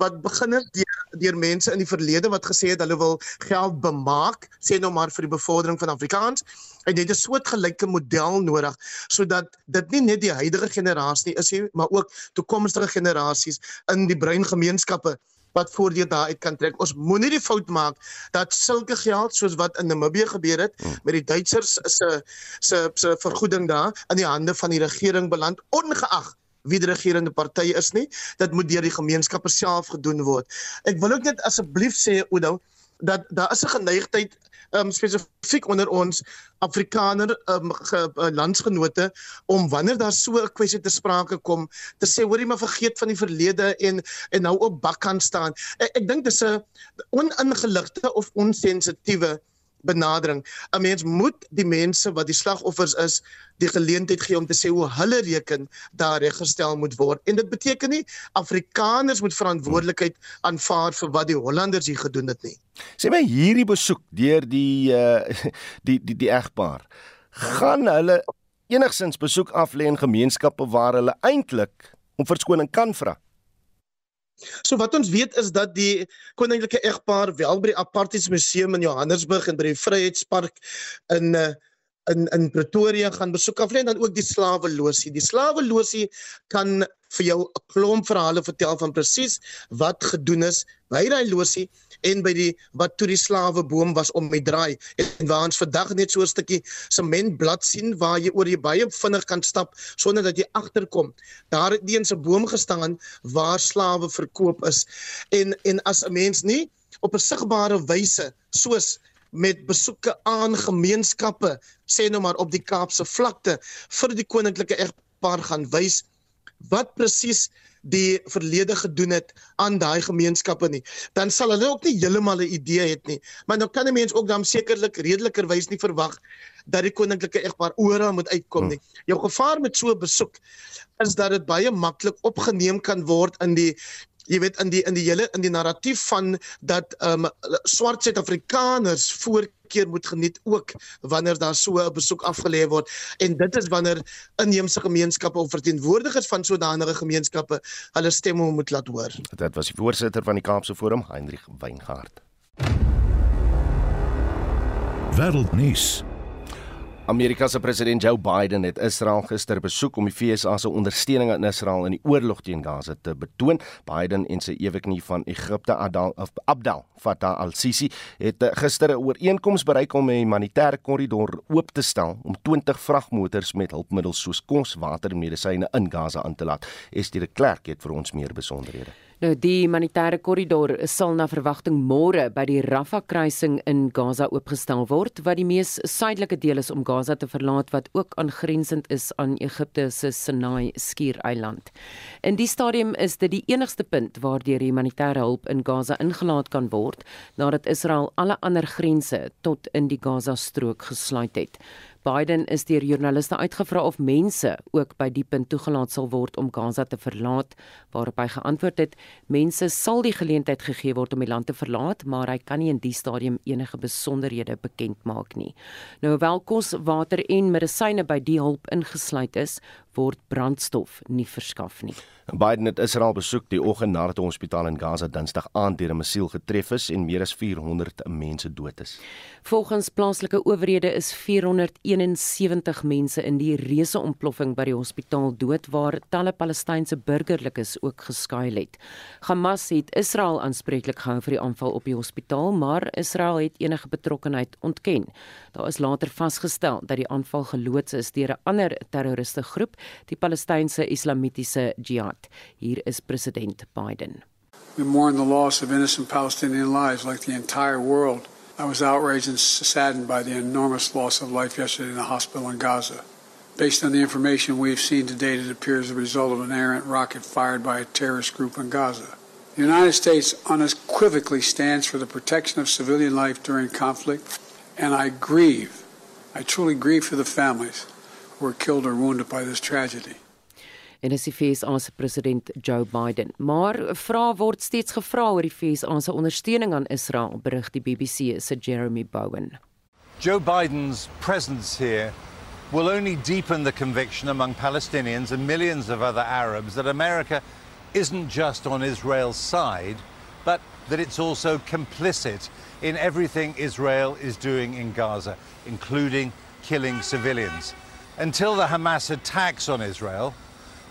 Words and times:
wat 0.00 0.22
begin 0.24 0.56
het 0.56 0.68
deur 0.72 1.00
deur 1.22 1.36
mense 1.36 1.72
in 1.72 1.82
die 1.82 1.88
verlede 1.88 2.30
wat 2.32 2.46
gesê 2.48 2.70
het 2.72 2.80
hulle 2.80 2.96
wil 2.96 3.18
geld 3.44 3.80
bemaak, 3.84 4.46
sê 4.64 4.78
nou 4.80 4.88
maar 4.94 5.12
vir 5.12 5.26
die 5.26 5.34
bevordering 5.34 5.76
van 5.80 5.92
Afrikaans. 5.92 6.44
En 6.88 6.96
dit 6.96 7.10
is 7.10 7.18
'n 7.18 7.26
soortgelyke 7.26 7.86
model 7.86 8.40
nodig 8.40 8.76
sodat 9.08 9.58
dit 9.66 9.90
nie 9.90 10.00
net 10.00 10.20
die 10.20 10.32
huidige 10.32 10.70
generasie 10.78 11.34
is 11.34 11.50
nie, 11.50 11.68
maar 11.72 11.90
ook 11.90 12.08
toekomstige 12.32 12.88
generasies 12.88 13.60
in 13.92 14.06
die 14.06 14.16
brein 14.16 14.44
gemeenskappe 14.44 15.18
wat 15.52 15.72
voordeel 15.74 16.08
daaruit 16.08 16.38
kan 16.38 16.56
trek. 16.56 16.78
Ons 16.80 16.94
moenie 16.94 17.30
die 17.30 17.42
fout 17.42 17.68
maak 17.68 17.96
dat 18.36 18.54
sulke 18.54 18.96
geld 18.96 19.34
soos 19.34 19.56
wat 19.60 19.78
in 19.78 19.90
Namibië 19.90 20.26
gebeur 20.34 20.66
het 20.66 20.74
hmm. 20.82 20.98
met 21.04 21.18
die 21.18 21.24
Duitsers 21.24 21.78
se 21.82 22.10
se 22.58 22.90
se 22.94 23.16
vergoeding 23.22 23.68
daar 23.68 23.94
in 24.08 24.20
die 24.20 24.26
hande 24.26 24.54
van 24.54 24.70
die 24.70 24.82
regering 24.82 25.30
beland 25.30 25.60
ongeag 25.70 26.34
wie 26.68 26.80
die 26.80 26.90
regerende 26.90 27.30
party 27.30 27.72
is 27.76 27.92
nie. 27.96 28.06
Dit 28.36 28.52
moet 28.52 28.68
deur 28.68 28.84
die 28.84 28.92
gemeenskappe 28.92 29.48
self 29.48 29.88
gedoen 29.94 30.22
word. 30.26 30.48
Ek 30.84 31.00
wil 31.00 31.16
ook 31.16 31.24
net 31.24 31.40
asseblief 31.48 31.96
sê 31.96 32.20
Oudo 32.28 32.58
dat 33.00 33.24
daar 33.28 33.52
is 33.52 33.64
'n 33.64 33.74
geneigtheid 33.76 34.36
um, 34.70 34.90
spesifiek 34.90 35.68
onder 35.68 35.88
ons 35.88 36.22
Afrikaner 36.58 37.40
um, 37.44 37.72
ge, 37.72 38.10
uh, 38.14 38.28
landsgenote 38.30 39.10
om 39.46 39.68
wanneer 39.68 39.96
daar 39.98 40.12
so 40.12 40.32
'n 40.42 40.52
kwessie 40.52 40.80
te 40.80 40.90
sprake 40.90 41.38
kom 41.38 41.68
te 41.98 42.06
sê 42.06 42.22
hoorie 42.22 42.46
maar 42.46 42.58
vergeet 42.58 42.98
van 42.98 43.08
die 43.08 43.16
verlede 43.16 43.76
en 43.76 44.02
en 44.30 44.42
nou 44.42 44.56
op 44.58 44.80
bakkant 44.80 45.22
staan. 45.22 45.52
Ek, 45.78 45.96
ek 45.96 46.08
dink 46.08 46.24
dis 46.24 46.42
'n 46.42 46.62
oningeligte 47.10 48.12
of 48.12 48.30
onsensitiewe 48.34 49.40
benadering. 49.82 50.44
'n 50.76 50.82
Mens 50.82 51.04
moet 51.04 51.46
die 51.50 51.66
mense 51.66 52.12
wat 52.12 52.26
die 52.26 52.34
slagoffers 52.34 52.94
is, 52.94 53.22
die 53.58 53.68
geleentheid 53.68 54.22
gee 54.22 54.38
om 54.38 54.46
te 54.46 54.56
sê 54.56 54.68
hoe 54.68 54.88
hulle 54.88 55.20
reken 55.20 55.68
daar 55.92 56.20
reggestel 56.20 56.76
moet 56.76 56.96
word. 56.96 57.20
En 57.24 57.36
dit 57.36 57.48
beteken 57.48 57.90
nie 57.90 58.04
Afrikaners 58.32 59.20
moet 59.20 59.34
verantwoordelikheid 59.34 60.16
aanvaar 60.40 60.92
vir 60.92 61.10
wat 61.10 61.26
die 61.28 61.36
Hollanders 61.36 61.86
hier 61.86 61.98
gedoen 61.98 62.28
het 62.28 62.42
nie. 62.42 62.56
Sê 62.96 63.10
my 63.10 63.22
hierdie 63.24 63.68
besoek 63.68 64.02
deur 64.10 64.46
die 64.48 64.92
uh 64.92 65.24
die 65.86 65.98
die 66.04 66.16
die 66.16 66.30
egpaar 66.30 66.86
gaan 67.30 67.86
hulle 67.86 68.20
enigsins 68.70 69.18
besoek 69.18 69.50
af 69.50 69.74
lê 69.74 69.86
in 69.86 69.98
gemeenskappe 69.98 70.66
waar 70.70 70.94
hulle 70.98 71.14
eintlik 71.26 71.92
om 72.16 72.26
verskoning 72.26 72.70
kan 72.70 72.94
vra. 72.94 73.16
So 74.66 74.76
wat 74.80 74.94
ons 74.96 75.10
weet 75.12 75.36
is 75.40 75.50
dat 75.52 75.74
die 75.76 76.06
koninklike 76.40 76.80
egpaar 76.86 77.34
wel 77.36 77.60
by 77.60 77.72
die 77.72 77.80
Apartheidsmuseum 77.80 78.78
in 78.78 78.86
Johannesburg 78.86 79.48
en 79.50 79.58
by 79.58 79.70
die 79.70 79.78
Vryheidspark 79.78 80.56
in 81.16 81.34
uh, 81.36 81.50
in 82.08 82.26
in 82.36 82.50
Pretoria 82.50 83.10
gaan 83.10 83.32
besoek 83.32 83.60
af 83.60 83.72
lê 83.72 83.82
en 83.82 83.92
dan 83.92 84.02
ook 84.02 84.14
die 84.14 84.24
slaweloosie. 84.24 85.12
Die 85.12 85.24
slaweloosie 85.24 86.08
kan 86.48 86.84
vir 87.16 87.26
jou 87.26 87.38
'n 87.42 87.62
klomp 87.72 88.06
verhale 88.06 88.42
vertel 88.42 88.76
van 88.78 88.92
presies 88.92 89.40
wat 89.70 90.04
gedoen 90.12 90.42
is 90.46 90.64
by 90.90 91.02
daai 91.10 91.28
loosie 91.30 91.68
en 92.10 92.22
by 92.22 92.32
die 92.32 92.50
wat 92.82 92.96
toe 92.98 93.08
die 93.10 93.18
slawe 93.18 93.62
boom 93.72 93.94
was 93.94 94.10
om 94.18 94.30
met 94.30 94.44
draai 94.44 94.78
en 94.98 95.26
waar 95.26 95.44
ons 95.48 95.60
vandag 95.62 95.94
net 95.94 96.10
so 96.10 96.22
'n 96.22 96.32
stukkie 96.32 96.62
sementblad 96.88 97.64
sien 97.64 97.96
waar 97.98 98.18
jy 98.18 98.30
oor 98.34 98.48
jy 98.48 98.56
baie 98.56 98.86
vinnig 99.02 99.24
kan 99.24 99.42
stap 99.42 99.74
sonder 99.96 100.22
dat 100.22 100.38
jy 100.38 100.46
agterkom. 100.54 101.14
Daar 101.50 101.72
het 101.72 101.82
eens 101.90 102.12
'n 102.12 102.22
boom 102.22 102.46
gestaan 102.46 102.98
waar 103.22 103.58
slawe 103.58 104.08
verkoop 104.08 104.64
is. 104.66 104.86
En 105.30 105.54
en 105.64 105.82
as 105.82 106.04
'n 106.04 106.12
mens 106.12 106.42
nie 106.42 106.70
op 107.00 107.14
'n 107.14 107.18
sigbare 107.18 107.78
wyse 107.86 108.32
soos 108.50 108.98
met 109.30 109.66
besoeke 109.66 110.14
aan 110.28 110.56
gemeenskappe 110.56 111.56
sê 111.86 112.08
nou 112.10 112.20
maar 112.20 112.38
op 112.42 112.50
die 112.50 112.62
Kaapse 112.62 113.04
vlakte 113.04 113.58
vir 114.00 114.14
die 114.14 114.26
koninklike 114.26 114.76
egpaar 114.76 115.42
gaan 115.50 115.66
wys 115.70 116.02
wat 116.70 116.94
presies 116.94 117.48
die 117.80 118.20
verlede 118.28 118.76
gedoen 118.76 119.14
het 119.16 119.32
aan 119.56 119.78
daai 119.80 120.02
gemeenskappe 120.04 120.68
nie. 120.68 120.82
Dan 121.16 121.30
sal 121.32 121.54
hulle 121.54 121.70
ook 121.70 121.84
nie 121.84 121.96
heeltemal 121.96 122.42
'n 122.42 122.52
idee 122.52 122.90
het 122.90 123.06
nie 123.06 123.20
maar 123.46 123.58
nou 123.58 123.68
kan 123.68 123.88
'n 123.88 123.94
mens 123.94 124.12
ook 124.12 124.28
dan 124.28 124.44
sekerlik 124.44 124.96
redelikerwys 124.96 125.68
nie 125.68 125.78
verwag 125.78 126.18
dat 126.66 126.82
die 126.82 126.92
koninklike 126.92 127.40
egpaar 127.44 127.72
oral 127.76 128.12
moet 128.12 128.28
uitkom 128.28 128.68
nie. 128.68 128.80
Jou 129.06 129.18
gevaar 129.20 129.60
met 129.60 129.76
so 129.76 129.90
'n 129.90 129.98
besoek 129.98 130.36
is 130.98 131.14
dat 131.14 131.30
dit 131.30 131.46
baie 131.46 131.70
maklik 131.70 132.16
opgeneem 132.22 132.80
kan 132.80 133.04
word 133.06 133.36
in 133.42 133.54
die 133.54 133.76
jy 134.30 134.38
weet 134.42 134.60
in 134.62 134.70
die 134.72 134.82
in 134.86 134.96
die 134.96 135.06
hele 135.08 135.26
in 135.36 135.44
die 135.44 135.52
narratief 135.52 136.02
van 136.10 136.36
dat 136.60 136.94
ehm 136.98 137.26
um, 137.26 137.30
swart 137.68 138.02
Suid-Afrikaners 138.06 139.08
voorkeur 139.22 139.88
moet 139.90 140.06
geniet 140.06 140.40
ook 140.44 140.74
wanneer 141.00 141.38
daar 141.38 141.54
so 141.54 141.78
'n 141.78 141.92
besoek 141.92 142.22
afgelê 142.22 142.66
word 142.68 142.90
en 143.18 143.36
dit 143.36 143.56
is 143.56 143.68
wanneer 143.68 144.02
inheemse 144.42 144.80
gemeenskappe 144.80 145.38
of 145.38 145.50
verteenwoordigers 145.50 146.26
van 146.26 146.44
sodanige 146.44 146.94
gemeenskappe 146.94 147.60
hulle 147.92 148.10
stemme 148.10 148.50
moet 148.50 148.70
laat 148.70 148.86
hoor. 148.86 149.12
Dit 149.36 149.54
was 149.54 149.66
die 149.66 149.76
voorsitter 149.76 150.22
van 150.22 150.34
die 150.34 150.42
Kaapse 150.42 150.74
Forum, 150.74 151.04
Heinrich 151.08 151.46
Weingart. 151.58 152.22
Wêreldnuus. 155.16 156.04
Amerika 157.10 157.48
se 157.48 157.60
president 157.60 158.02
Joe 158.02 158.18
Biden 158.18 158.62
het 158.62 158.78
Israel 158.78 159.24
gister 159.26 159.58
besoek 159.60 159.96
om 159.98 160.06
die 160.06 160.14
VSA 160.14 160.52
se 160.62 160.70
ondersteuning 160.70 161.32
aan 161.34 161.44
Israel 161.44 161.88
in 161.88 161.96
die 161.96 162.04
oorlog 162.06 162.44
teen 162.46 162.62
Gaza 162.62 162.94
te 163.02 163.16
betoon. 163.18 163.58
Biden 163.84 164.28
en 164.30 164.38
sy 164.44 164.54
eweknie 164.62 165.00
van 165.02 165.26
Egipte 165.26 165.74
Adal 165.74 166.14
of 166.14 166.30
Abdel 166.44 166.84
Fattah 167.02 167.34
al-Sisi 167.42 167.90
het 168.22 168.46
eh, 168.46 168.54
gister 168.62 168.94
'n 168.94 169.02
ooreenkoms 169.02 169.66
bereik 169.66 169.94
om 169.94 170.10
'n 170.10 170.22
humanitêre 170.22 170.78
korridor 170.82 171.42
oop 171.48 171.72
te 171.72 171.82
stel 171.82 172.18
om 172.22 172.36
20 172.42 172.80
vragmotors 172.80 173.52
met 173.52 173.70
hulpmiddels 173.70 174.20
soos 174.20 174.44
kos, 174.44 174.74
water 174.74 175.10
en 175.10 175.18
medisyne 175.18 175.68
in 175.72 175.90
Gaza 175.90 176.22
aan 176.22 176.34
te 176.34 176.44
laat. 176.44 176.66
Estie 176.90 177.20
de 177.20 177.26
Klerk 177.26 177.66
het 177.66 177.82
vir 177.82 177.90
ons 177.92 178.12
meer 178.12 178.32
besonderhede. 178.32 179.09
Nou 179.20 179.34
die 179.36 179.66
humanitêre 179.66 180.16
korridor 180.24 180.72
sal 180.88 181.10
na 181.12 181.26
verwagting 181.28 181.74
môre 181.84 182.22
by 182.32 182.46
die 182.48 182.62
Rafah 182.64 183.02
kruising 183.04 183.58
in 183.68 183.90
Gaza 183.92 184.30
oopgestel 184.32 184.86
word 184.88 185.20
wat 185.26 185.36
die 185.36 185.44
mees 185.44 185.74
suidelike 185.84 186.38
deel 186.40 186.56
is 186.62 186.70
om 186.72 186.86
Gaza 186.88 187.18
te 187.20 187.28
verlaat 187.28 187.68
wat 187.74 187.90
ook 187.92 188.16
aangrensend 188.22 188.88
is 188.88 189.10
aan 189.20 189.34
Egipte 189.44 189.90
se 189.92 190.08
Sinai 190.16 190.72
skiereiland. 190.72 191.68
In 192.24 192.40
die 192.40 192.48
stadium 192.48 192.94
is 192.96 193.18
dit 193.20 193.34
die 193.34 193.42
enigste 193.52 193.84
punt 193.84 194.22
waar 194.24 194.40
die 194.40 194.56
humanitêre 194.56 195.20
hulp 195.20 195.44
in 195.52 195.60
Gaza 195.68 196.00
ingelaat 196.00 196.48
kan 196.48 196.72
word 196.72 197.04
nadat 197.36 197.68
Israel 197.68 198.08
alle 198.16 198.40
ander 198.40 198.64
grense 198.64 199.26
tot 199.44 199.68
in 199.76 199.92
die 199.92 200.00
Gaza 200.00 200.32
strook 200.32 200.88
gesluit 200.88 201.36
het. 201.36 201.60
Biden 202.00 202.46
is 202.48 202.62
deur 202.64 202.80
joernaliste 202.80 203.36
uitgevra 203.36 203.82
of 203.84 203.98
mense 204.00 204.54
ook 204.72 204.94
by 204.96 205.10
die 205.12 205.24
punt 205.28 205.50
toegelaat 205.52 205.92
sal 205.92 206.06
word 206.08 206.38
om 206.40 206.48
Gaza 206.48 206.86
te 206.88 206.96
verlaat, 206.96 207.52
waarop 207.92 208.16
hy 208.22 208.26
geantwoord 208.32 208.78
het: 208.80 208.96
"Mense 209.28 209.68
sal 209.68 210.00
die 210.02 210.14
geleentheid 210.16 210.62
gegee 210.64 210.94
word 210.96 211.12
om 211.12 211.20
die 211.20 211.28
land 211.28 211.46
te 211.46 211.52
verlaat, 211.52 212.04
maar 212.04 212.32
hy 212.32 212.38
kan 212.38 212.58
nie 212.58 212.70
in 212.70 212.80
die 212.80 212.94
stadium 212.96 213.38
enige 213.44 213.76
besonderhede 213.76 214.56
bekend 214.56 214.96
maak 215.04 215.36
nie." 215.36 215.54
Nou 216.00 216.14
hoewel 216.14 216.40
kos, 216.40 216.72
water 216.72 217.20
en 217.28 217.50
medisyne 217.50 218.04
by 218.04 218.18
die 218.18 218.40
hulp 218.40 218.66
ingesluit 218.72 219.36
is, 219.36 219.60
word 220.00 220.18
brandstof 220.32 221.02
nie 221.08 221.28
verskaf 221.28 221.84
nie. 221.86 221.94
Biden 222.30 222.64
het 222.64 222.78
Israel 222.78 223.12
besoek 223.12 223.48
die 223.50 223.62
oggend 223.62 223.92
nadat 223.92 224.18
'n 224.18 224.22
hospitaal 224.22 224.66
in 224.66 224.78
Gaza 224.78 225.08
Dinsdag 225.08 225.48
aand 225.52 225.78
deur 225.78 225.90
'n 225.90 225.96
missiel 225.96 226.28
getref 226.28 226.70
is 226.70 226.90
en 226.90 227.04
meer 227.04 227.20
as 227.20 227.34
400 227.34 228.06
mense 228.06 228.54
dood 228.54 228.80
is. 228.80 229.00
Volgens 229.42 229.88
plaaslike 229.88 230.44
owerhede 230.44 230.94
is 230.94 231.12
471 231.12 232.82
mense 232.82 233.22
in 233.22 233.38
die 233.38 233.56
reuse 233.56 233.98
ontploffing 233.98 234.54
by 234.54 234.64
die 234.64 234.74
hospitaal 234.74 235.36
dood 235.36 235.66
waar 235.66 235.98
talle 236.08 236.32
Palestynse 236.32 236.96
burgerlikes 236.96 237.82
ook 237.82 238.00
geskuil 238.00 238.54
het. 238.54 238.76
Hamas 239.20 239.68
het 239.68 239.94
Israel 239.96 240.42
aanspreeklik 240.42 240.98
gehou 240.98 241.20
vir 241.20 241.30
die 241.30 241.40
aanval 241.40 241.72
op 241.72 241.84
die 241.84 241.94
hospitaal, 241.94 242.52
maar 242.52 242.88
Israel 242.96 243.36
het 243.36 243.54
enige 243.58 243.88
betrokkeheid 243.88 244.56
ontken. 244.60 245.06
Daar 245.52 245.66
is 245.66 245.78
later 245.78 246.08
vasgestel 246.08 246.80
dat 246.84 246.96
die 246.96 247.08
aanval 247.08 247.44
geloods 247.44 247.92
is 247.92 248.12
deur 248.12 248.30
'n 248.30 248.40
ander 248.44 248.80
terroriste 248.90 249.42
groep, 249.42 249.76
die 250.06 250.16
Palestynse 250.16 250.84
Islamitiese 250.84 251.74
Jihad. 251.78 252.28
Hier 252.56 252.82
is 252.86 253.00
president 253.00 253.64
Biden. 253.74 254.22
We 254.76 254.84
mourn 254.84 255.16
the 255.16 255.24
loss 255.24 255.62
of 255.62 255.72
innocent 255.72 256.08
Palestinian 256.08 256.72
lives 256.72 257.04
like 257.04 257.20
the 257.20 257.34
entire 257.34 257.80
world. 257.80 258.28
I 258.58 258.64
was 258.64 258.82
outraged 258.82 259.28
and 259.28 259.38
saddened 259.38 260.06
by 260.06 260.22
the 260.22 260.36
enormous 260.36 260.94
loss 260.94 261.22
of 261.22 261.32
life 261.32 261.58
yesterday 261.58 261.90
in 261.90 261.96
the 261.96 262.04
hospital 262.04 262.50
in 262.50 262.58
Gaza. 262.58 263.02
Based 263.56 263.82
on 263.84 263.92
the 263.92 264.00
information 264.00 264.58
we 264.58 264.70
have 264.70 264.80
seen 264.80 265.06
to 265.06 265.14
date, 265.14 265.40
it 265.40 265.50
appears 265.50 265.88
the 265.88 265.94
result 265.94 266.32
of 266.32 266.40
an 266.40 266.52
errant 266.52 266.84
rocket 266.86 267.24
fired 267.24 267.62
by 267.62 267.80
a 267.80 267.84
terrorist 267.84 268.34
group 268.34 268.56
in 268.56 268.70
Gaza. 268.70 269.16
The 269.56 269.62
United 269.62 269.92
States 269.92 270.34
unequivocally 270.46 271.40
stands 271.40 271.86
for 271.86 271.98
the 271.98 272.06
protection 272.06 272.60
of 272.60 272.68
civilian 272.68 273.14
life 273.16 273.42
during 273.42 273.68
conflict, 273.68 274.38
and 274.78 274.94
I 274.94 275.08
grieve, 275.08 275.84
I 276.34 276.42
truly 276.42 276.74
grieve 276.74 277.04
for 277.04 277.16
the 277.16 277.24
families 277.24 277.86
were 278.40 278.52
killed 278.52 278.86
or 278.86 278.94
wounded 278.94 279.28
by 279.28 279.44
this 279.44 279.60
tragedy. 279.60 280.16
en 281.00 281.12
is 281.12 281.24
die 281.24 281.32
FSA 281.32 281.78
se 281.80 281.92
president 281.96 282.50
Joe 282.60 282.84
Biden. 282.84 283.32
Maar 283.36 283.94
vra 283.96 284.34
word 284.36 284.62
steeds 284.62 284.92
gevra 284.92 285.30
oor 285.32 285.42
die 285.42 285.50
FSA 285.50 286.00
se 286.00 286.12
ondersteuning 286.12 286.74
aan 286.74 286.86
Israel, 286.86 287.40
berig 287.42 287.70
die 287.70 287.80
BBC 287.80 288.40
se 288.40 288.56
Jeremy 288.60 289.04
Bowen. 289.04 289.58
Joe 290.20 290.40
Biden's 290.40 291.08
presence 291.20 291.84
here 291.84 292.12
will 292.70 292.88
only 292.88 293.16
deepen 293.16 293.64
the 293.64 293.72
conviction 293.72 294.28
among 294.28 294.54
Palestinians 294.54 295.32
and 295.32 295.46
millions 295.46 295.88
of 295.88 296.02
other 296.02 296.24
Arabs 296.24 296.74
that 296.74 296.86
America 296.86 297.40
isn't 297.94 298.28
just 298.28 298.66
on 298.66 298.82
Israel's 298.82 299.38
side, 299.38 299.96
but 300.44 300.60
that 300.88 301.00
it's 301.00 301.18
also 301.18 301.58
complicit 301.58 302.50
in 302.82 302.96
everything 302.96 303.54
Israel 303.56 304.16
is 304.20 304.36
doing 304.36 304.74
in 304.74 304.92
Gaza, 304.92 305.36
including 305.66 306.32
killing 306.62 307.00
civilians. 307.02 307.74
Until 308.18 308.54
the 308.54 308.66
Hamas 308.66 309.10
attacks 309.10 309.68
on 309.68 309.80
Israel, 309.80 310.34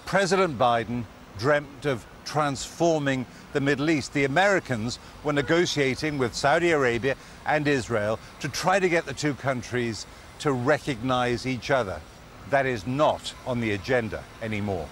President 0.06 0.58
Biden 0.58 1.04
dreamt 1.38 1.86
of 1.86 2.06
transforming 2.26 3.26
the 3.54 3.62
Middle 3.62 3.90
East. 3.90 4.14
The 4.14 4.26
Americans 4.26 5.00
were 5.24 5.34
negotiating 5.34 6.18
with 6.18 6.36
Saudi 6.36 6.72
Arabia 6.72 7.16
and 7.46 7.68
Israel 7.68 8.20
to 8.40 8.50
try 8.50 8.80
to 8.80 8.90
get 8.90 9.06
the 9.06 9.14
two 9.14 9.34
countries 9.34 10.06
to 10.40 10.52
recognize 10.52 11.46
each 11.46 11.72
other. 11.72 12.00
That 12.50 12.66
is 12.66 12.88
not 12.88 13.34
on 13.46 13.60
the 13.60 13.72
agenda 13.72 14.24
anymore. 14.42 14.88